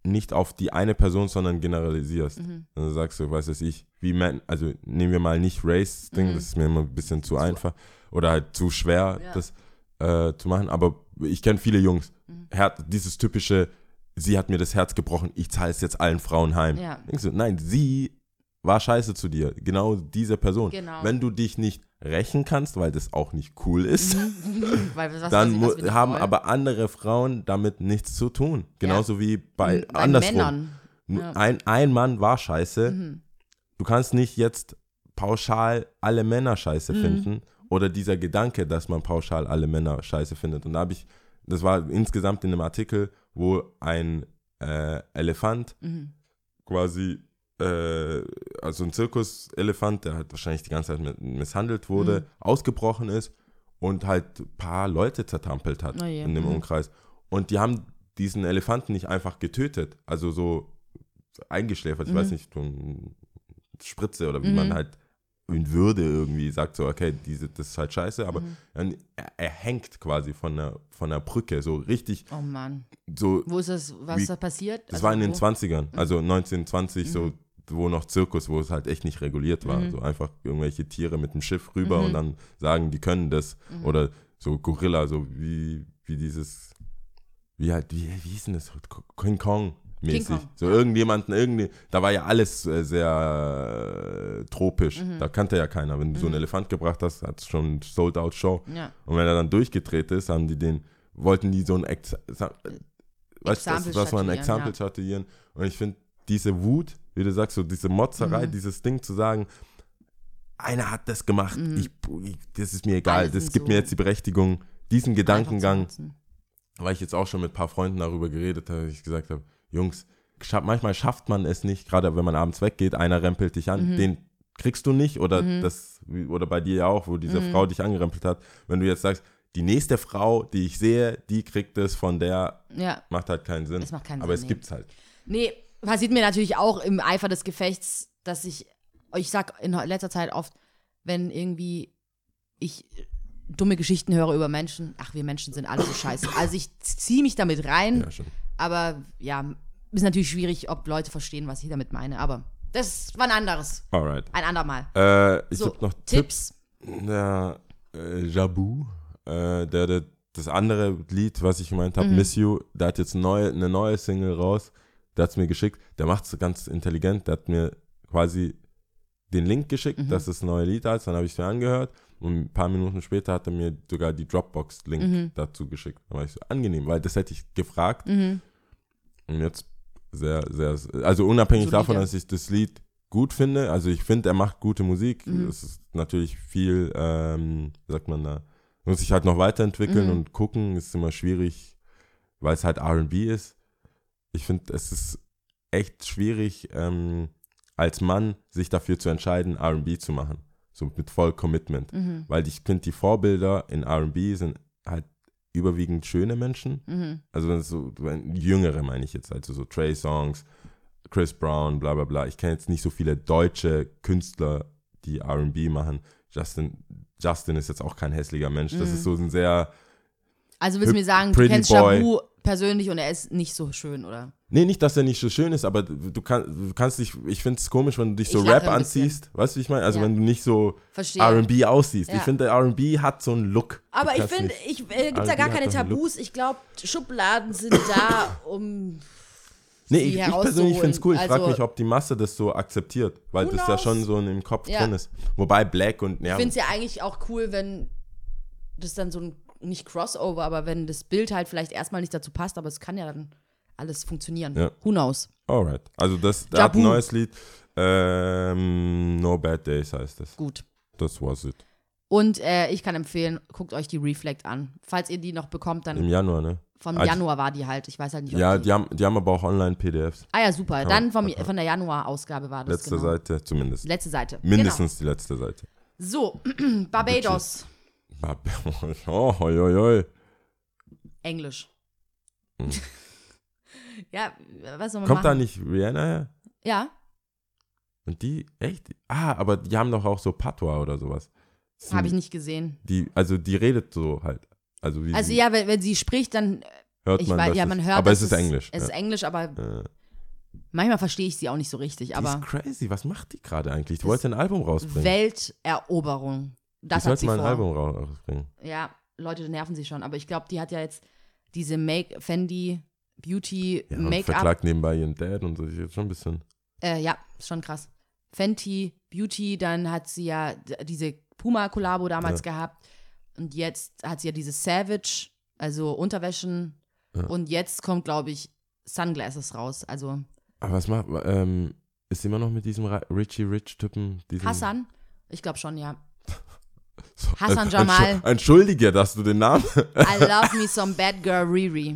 [0.03, 2.39] nicht auf die eine Person, sondern generalisierst.
[2.39, 2.65] Mhm.
[2.73, 6.33] Dann sagst du, was weiß ich, wie man, also nehmen wir mal nicht Race-Ding, Mhm.
[6.35, 7.73] das ist mir immer ein bisschen zu, einfach
[8.09, 9.33] oder halt zu schwer, Ja.
[9.33, 9.53] das
[9.99, 10.69] äh, zu machen.
[10.69, 12.47] Aber ich kenne viele Jungs, Mhm.
[12.87, 13.69] Dieses typische,
[14.17, 16.77] sie hat mir das Herz gebrochen, ich zahle es jetzt allen Frauen heim.
[16.77, 16.97] Ja.
[17.09, 18.19] Denkst du, nein, sie
[18.63, 20.71] war scheiße zu dir, genau diese Person.
[20.71, 21.03] Genau.
[21.03, 24.17] Wenn du dich nicht rächen kannst, weil das auch nicht cool ist,
[24.95, 26.21] Weil, was, dann was, was haben wollen.
[26.21, 28.65] aber andere Frauen damit nichts zu tun.
[28.79, 30.69] Genauso wie bei, bei andersrum.
[31.07, 31.31] Ja.
[31.33, 32.91] Ein, ein Mann war scheiße.
[32.91, 33.21] Mhm.
[33.77, 34.75] Du kannst nicht jetzt
[35.15, 37.01] pauschal alle Männer scheiße Mhm.
[37.01, 37.41] finden.
[37.69, 40.65] Oder dieser Gedanke, dass man pauschal alle Männer scheiße findet.
[40.65, 41.05] Und da habe ich,
[41.45, 44.25] das war insgesamt in einem Artikel, wo ein
[44.59, 46.13] äh, Elefant Mhm.
[46.65, 47.19] quasi,
[47.61, 48.21] äh,
[48.61, 52.25] also ein Zirkuselefant, der halt wahrscheinlich die ganze Zeit misshandelt wurde, Mhm.
[52.39, 53.33] ausgebrochen ist
[53.79, 56.23] und halt ein paar Leute zertrampelt hat Oh je.
[56.23, 56.55] in dem Mhm.
[56.55, 56.89] Umkreis.
[57.29, 57.85] Und die haben
[58.17, 60.73] diesen Elefanten nicht einfach getötet, also so
[61.49, 62.17] eingeschläfert, ich Mhm.
[62.17, 63.11] weiß nicht, so eine
[63.83, 64.73] Spritze oder wie man Mhm.
[64.73, 64.97] halt
[65.53, 68.57] in Würde irgendwie sagt, so, okay, diese, das ist halt scheiße, aber Mhm.
[68.73, 72.85] dann, er, er hängt quasi von der, von der Brücke, so richtig, Oh Mann.
[73.17, 74.81] so Wo ist das, was Wie- da passiert?
[74.87, 75.35] das Also war in den wo?
[75.35, 77.31] 20ern, also 1920, so,
[77.69, 79.79] wo noch Zirkus, wo es halt echt nicht reguliert war.
[79.79, 79.91] Mhm.
[79.91, 82.05] So einfach irgendwelche Tiere mit dem Schiff rüber Mhm.
[82.05, 83.57] und dann sagen, die können das.
[83.83, 86.71] Oder so Gorilla, so wie, wie dieses,
[87.57, 88.71] wie halt, wie, wie hieß denn das?
[89.19, 89.75] King Kong.
[90.01, 90.37] Mäßig.
[90.55, 95.01] So irgendjemanden, irgendwie, da war ja alles äh, sehr äh, tropisch.
[95.01, 95.19] Mhm.
[95.19, 95.99] Da kannte ja keiner.
[95.99, 98.63] Wenn du so einen Elefant gebracht hast, hat es schon Sold-Out-Show.
[98.73, 98.91] Ja.
[99.05, 100.83] Und wenn er dann durchgedreht ist, haben die den,
[101.13, 102.53] wollten die so ein Ex Sa-
[103.41, 104.73] weißt das, das war ein Exempel ja.
[104.75, 105.25] statuieren.
[105.55, 105.95] Und ich finde,
[106.27, 108.51] diese Wut, wie du sagst, so diese Motzerei, Mhm.
[108.51, 109.47] dieses Ding zu sagen,
[110.57, 111.77] einer hat das gemacht, Mhm.
[111.77, 111.89] ich,
[112.23, 115.87] ich, das ist mir egal, das gibt so mir jetzt die Berechtigung, diesen Gedankengang,
[116.77, 119.43] weil ich jetzt auch schon mit ein paar Freunden darüber geredet habe, ich gesagt habe,
[119.71, 120.05] Jungs,
[120.63, 123.97] manchmal schafft man es nicht, gerade wenn man abends weggeht, einer rempelt dich an, Mhm.
[123.97, 124.17] den
[124.57, 125.99] kriegst du nicht oder das
[126.29, 127.51] oder bei dir ja auch, wo diese Mhm.
[127.51, 129.23] Frau dich angerempelt hat, wenn du jetzt sagst,
[129.55, 133.01] die nächste Frau, die ich sehe, die kriegt es von der, Ja.
[133.09, 133.81] macht halt keinen Sinn.
[133.81, 134.47] Es macht keinen Aber Sinn, es nee.
[134.49, 134.87] gibt's halt.
[135.25, 138.65] Nee, passiert mir natürlich auch im Eifer des Gefechts, dass ich,
[139.15, 140.53] ich sag in letzter Zeit oft,
[141.03, 141.93] wenn irgendwie
[142.59, 142.85] ich
[143.49, 146.27] dumme Geschichten höre über Menschen, ach, wir Menschen sind alle so scheiße.
[146.37, 148.25] Also ich ziehe mich damit rein, Ja, schon.
[148.57, 149.55] Aber ja,
[149.91, 152.19] ist natürlich schwierig, ob Leute verstehen, was ich damit meine.
[152.19, 152.43] Aber
[152.73, 154.25] das war ein anderes, Alright.
[154.33, 154.87] ein andermal.
[154.95, 156.53] Äh, ich So, habe noch Tipps.
[156.83, 157.05] Tipps.
[157.07, 157.57] Ja,
[157.95, 158.85] äh, Jabu,
[159.25, 160.03] äh, der, der,
[160.33, 162.15] das andere Lied, was ich gemeint habe, Mhm.
[162.15, 164.71] Miss You, der hat jetzt neue, eine neue Single raus.
[165.15, 165.81] Der hat es mir geschickt.
[165.97, 167.27] Der macht es ganz intelligent.
[167.27, 167.71] Der hat mir
[168.07, 168.53] quasi
[169.33, 170.09] den Link geschickt, Mhm.
[170.09, 171.07] dass das neue Lied ist.
[171.07, 171.91] Dann habe ich es mir angehört.
[172.19, 175.31] Und ein paar Minuten später hat er mir sogar die Dropbox-Link Mhm.
[175.35, 176.01] dazu geschickt.
[176.09, 178.07] Da war ich so angenehm, weil das hätte ich gefragt.
[178.07, 178.41] Mhm.
[179.27, 179.65] Und jetzt
[180.11, 181.77] sehr, sehr, also unabhängig Solide.
[181.77, 185.27] davon, dass ich das Lied gut finde, also ich finde, er macht gute Musik.
[185.27, 185.47] Mhm.
[185.47, 188.43] Es ist natürlich viel, ähm, sagt man da,
[188.83, 190.11] muss sich halt noch weiterentwickeln Mhm.
[190.11, 191.77] und gucken, ist immer schwierig,
[192.39, 193.55] weil es halt RB ist.
[194.31, 195.19] Ich finde, es ist
[195.71, 197.29] echt schwierig, ähm,
[197.75, 200.39] als Mann sich dafür zu entscheiden, RB zu machen.
[200.77, 201.91] So mit voll Commitment.
[201.91, 202.25] Mhm.
[202.27, 205.05] Weil ich finde, die Vorbilder in RB sind halt
[205.51, 206.81] überwiegend schöne Menschen.
[206.85, 207.21] Mhm.
[207.31, 210.45] Also wenn es so, wenn, jüngere meine ich jetzt, also so Trey Songs,
[211.09, 212.27] Chris Brown, bla bla bla.
[212.27, 214.65] Ich kenne jetzt nicht so viele deutsche Künstler,
[215.05, 216.01] die RB machen.
[216.29, 216.77] Justin,
[217.19, 218.73] Justin ist jetzt auch kein hässlicher Mensch.
[218.77, 218.93] Das Mhm.
[218.95, 219.71] ist so ein sehr.
[220.59, 221.97] Also willst du mir sagen, du kennst Boy.
[221.97, 224.31] Shabu persönlich und er ist nicht so schön, oder?
[224.49, 227.43] Nee, nicht, dass er nicht so schön ist, aber du, kann, du kannst dich, ich
[227.43, 228.69] finde es komisch, wenn du dich so Rap bisschen.
[228.73, 229.29] anziehst.
[229.33, 229.83] Weißt du, wie ich meine?
[229.85, 230.05] Also Ja.
[230.05, 230.77] wenn du nicht so.
[230.97, 232.09] RB aussiehst.
[232.09, 232.15] Ja.
[232.17, 233.83] Ich finde, RB hat so einen Look.
[233.91, 235.67] Aber ich finde, ich äh, gibt ja R&B gar keine.
[235.69, 236.15] Tabus.
[236.15, 238.99] Ich glaube, Schubladen sind da, um
[239.89, 241.15] Nee, ich, ich persönlich finde es cool.
[241.15, 244.19] Ich frage Also, mich, ob die Masse das so akzeptiert, weil das ja schon so
[244.19, 244.79] in dem Kopf Ja.
[244.79, 245.09] drin ist.
[245.35, 247.89] Wobei Black und ja, Ich finde es ja eigentlich auch cool, wenn
[248.77, 252.31] das dann so ein, nicht Crossover, aber wenn das Bild halt vielleicht erstmal nicht dazu
[252.31, 253.29] passt, aber es kann ja dann
[253.75, 254.55] alles funktionieren.
[254.55, 254.71] Ja.
[254.81, 255.29] Who knows?
[255.47, 255.81] alright.
[255.97, 257.31] Also das, der hat ein neues Lied.
[257.75, 260.35] Ähm, no Bad Days heißt es.
[260.35, 260.63] Gut.
[260.97, 261.55] Das was it.
[262.09, 264.73] Und äh, ich kann empfehlen, guckt euch die Reflect an.
[264.81, 266.57] Falls ihr die noch bekommt, dann Im Januar, ne?
[266.79, 267.87] vom also- Januar war die halt.
[267.87, 270.25] Ich weiß halt nicht, Ja, die, die haben, die haben aber auch Online-PDFs.
[270.31, 270.85] Ah ja, super.
[270.85, 272.77] Dann vom, von der Januar-Ausgabe war das.
[272.77, 273.01] Letzte genau.
[273.01, 273.87] Seite, zumindest.
[273.87, 274.39] Letzte Seite.
[274.41, 275.67] Mindestens die letzte Seite.
[275.97, 276.09] Genau.
[276.09, 276.41] So,
[276.91, 277.65] Barbados.
[278.23, 280.03] Oh, hoi, hoi, hoi.
[281.23, 281.69] Englisch.
[282.61, 282.69] Hm.
[284.11, 284.31] ja,
[284.77, 285.39] was soll man Kommt da machen?
[285.39, 286.29] nicht Rihanna her?
[286.63, 286.89] Ja,
[288.05, 288.89] Und die, echt?
[289.07, 291.29] Ah, aber die haben doch auch so Patois oder sowas.
[291.91, 292.77] Habe ich nicht gesehen.
[292.83, 294.47] Die, also die redet so halt.
[294.81, 296.63] Also, wie Also sie, ja, wenn, wenn sie spricht, dann
[297.05, 298.69] hört ich man, weiß, ja, man hört, Aber es ist Englisch.
[298.71, 298.87] Es ja.
[298.89, 299.83] ist Englisch, aber Äh,
[300.71, 302.09] manchmal verstehe ich sie auch nicht so richtig.
[302.09, 302.89] die Aber ist crazy.
[302.89, 303.99] Was macht die gerade eigentlich?
[303.99, 305.03] Die wollte ein Album rausbringen.
[305.03, 306.55] Welteroberung.
[306.81, 307.47] Das hat sie mal ein vor.
[307.49, 308.47] Album rausbringen.
[308.63, 310.03] Ja, Leute nerven sie schon.
[310.03, 311.03] Aber ich glaube, die hat ja jetzt
[311.55, 312.81] diese Make Fendi
[313.21, 314.25] Beauty Ja, Make-up.
[314.25, 315.65] verklagt nebenbei ihren Dad und so.
[315.65, 316.43] Ist jetzt schon ein bisschen.
[316.83, 317.89] Äh, ja, ist schon krass.
[318.31, 320.53] Fenty Beauty, dann hat sie ja
[320.83, 322.85] diese Puma-Kollabo damals gehabt.
[323.37, 326.79] Und jetzt hat sie ja diese Savage, also Unterwäschen.
[327.15, 327.25] Ja.
[327.25, 328.51] Und jetzt kommt, glaube ich,
[328.85, 329.83] Sunglasses raus.
[329.83, 330.23] Also
[330.59, 331.07] Aber was macht.
[331.25, 331.73] Ähm,
[332.09, 334.21] ist sie immer noch mit diesem Richie Rich-Typen?
[334.43, 334.87] Hassan,
[335.29, 335.95] ich glaube schon, ja.
[337.39, 338.03] Hassan Jamal.
[338.15, 339.63] Entschu- Entschuldige, dass du den Namen.
[339.95, 341.95] I love me some bad girl Riri.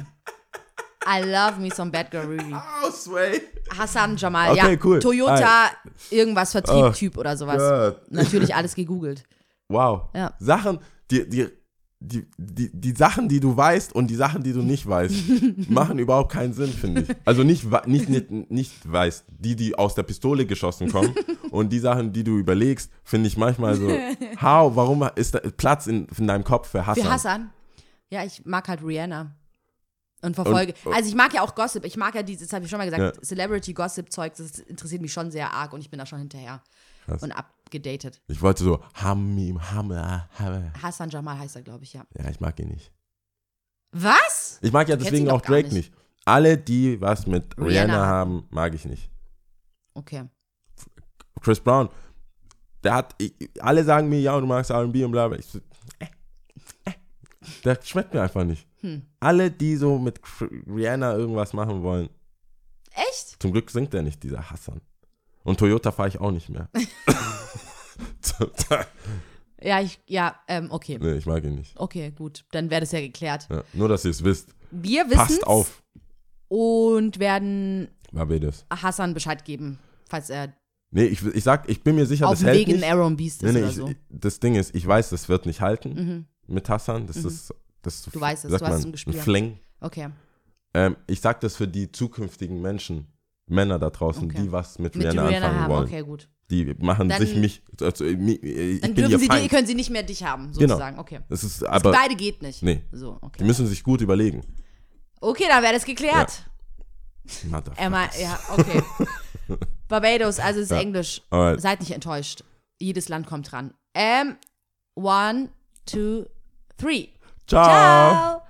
[1.05, 2.53] I love me some bad girl Riri.
[2.83, 3.41] oh, Sway.
[3.77, 4.79] Hassan Jamal, Okay, ja.
[4.83, 4.99] cool.
[4.99, 5.71] Toyota,
[6.09, 7.57] irgendwas Oh, Vertrieb-Typ oder sowas.
[7.57, 8.11] Gott.
[8.11, 9.23] Natürlich alles gegoogelt.
[9.69, 10.09] Wow.
[10.13, 10.33] Ja.
[10.39, 10.79] Sachen,
[11.09, 11.47] die, die,
[12.03, 15.15] die, die, die Sachen, die du weißt und die Sachen, die du nicht weißt,
[15.69, 17.09] machen überhaupt keinen Sinn, finde ich.
[17.25, 21.13] Also nicht, nicht, nicht, nicht weißt, die, die aus der Pistole geschossen kommen
[21.51, 23.87] und die Sachen, die du überlegst, finde ich manchmal so,
[24.41, 27.03] how, warum ist da Platz in, in deinem Kopf für Hassan?
[27.03, 27.49] Für Hassan?
[28.09, 29.35] Ja, ich mag halt Rihanna.
[30.23, 30.73] Und verfolge.
[30.83, 31.85] Und- also ich mag ja auch Gossip.
[31.85, 33.21] Ich mag ja dieses, das habe ich schon mal gesagt, Ja.
[33.21, 36.61] Celebrity-Gossip-Zeug, das interessiert mich schon sehr arg und ich bin da schon hinterher.
[37.05, 37.23] Krass.
[37.23, 38.21] Und abgedatet.
[38.27, 40.71] Ich wollte so, Hamim, Hammer, Hammer.
[40.81, 42.05] Hassan Jamal heißt er, glaube ich, ja.
[42.17, 42.91] Ja, ich mag ihn nicht.
[43.91, 44.59] Was?
[44.61, 45.91] Ich mag ja kennst deswegen auch Drake nicht.
[45.91, 45.93] nicht.
[46.25, 48.33] Alle, die was mit Rihanna Rihanna, haben.
[48.35, 49.09] haben, mag ich nicht.
[49.93, 50.25] Okay.
[51.41, 51.89] Chris Brown,
[52.83, 55.37] der hat, ich, alle sagen mir, ja, du magst R&B und bla bla.
[55.37, 55.59] Ich so,
[55.99, 56.05] äh,
[56.85, 56.91] äh,
[57.65, 58.67] der schmeckt mir einfach nicht.
[58.81, 59.01] Hm.
[59.19, 60.19] Alle, die so mit
[60.67, 62.09] Rihanna irgendwas machen wollen,
[62.91, 63.41] Echt?
[63.41, 64.81] zum Glück singt er nicht, dieser Hassan.
[65.43, 66.69] Und Toyota fahre ich auch nicht mehr.
[69.63, 70.97] Ja, ich, ja, ähm, okay.
[70.99, 71.79] nee, ich mag ihn nicht.
[71.79, 72.45] Okay, gut.
[72.51, 73.47] Dann wäre das ja geklärt.
[73.51, 74.55] Ja, nur, dass ihr es wisst.
[74.71, 75.83] Wir wissen Passt auf,
[76.47, 78.65] und werden Barbados.
[78.71, 79.77] Hassan Bescheid geben,
[80.09, 80.53] falls er
[80.93, 82.85] Nee, ich, ich sag, ich bin mir sicher, auf das hält Weg in nicht.
[82.91, 83.89] Arrow and Beast Nee, ist nee, oder ich, so.
[84.09, 86.25] das Ding ist, ich weiß, das wird nicht halten Mhm.
[86.53, 87.05] mit Hassan.
[87.07, 87.27] Das Mhm.
[87.27, 89.13] ist, das Du weißt es, du hast man, es im ein Gespür.
[89.13, 89.59] Fling.
[89.79, 90.09] Okay.
[90.73, 93.07] Ähm, ich sag das für die zukünftigen Menschen,
[93.51, 94.41] Männer da draußen, Okay.
[94.41, 95.83] die was mit, Mit Rihanna, Rihanna anfangen haben, wollen.
[95.87, 96.29] okay, gut.
[96.49, 99.49] Die machen Dann- sich mich, also, äh, äh, ich Dann dürfen sie, die, Feind.
[99.51, 100.59] können sie nicht mehr dich haben, Genau.
[100.75, 100.99] sozusagen.
[100.99, 101.19] Okay.
[101.29, 102.61] Das ist Das aber, beide geht nicht.
[102.63, 103.43] nee, So, die okay.
[103.43, 104.41] müssen sich gut überlegen.
[105.21, 106.43] Okay, dann wäre das geklärt.
[107.49, 107.79] Motherfucker.
[107.79, 108.81] Emma, ja, okay.
[109.87, 110.79] Barbados, also es ist Ja.
[110.81, 111.21] Englisch.
[111.29, 111.61] Alright.
[111.61, 112.43] Seid nicht enttäuscht.
[112.79, 113.73] Jedes Land kommt dran.
[113.93, 114.35] Ähm,
[114.95, 115.49] one,
[115.85, 116.25] two,
[116.77, 117.09] three.
[117.47, 117.63] Ciao.
[117.65, 118.40] Ciao.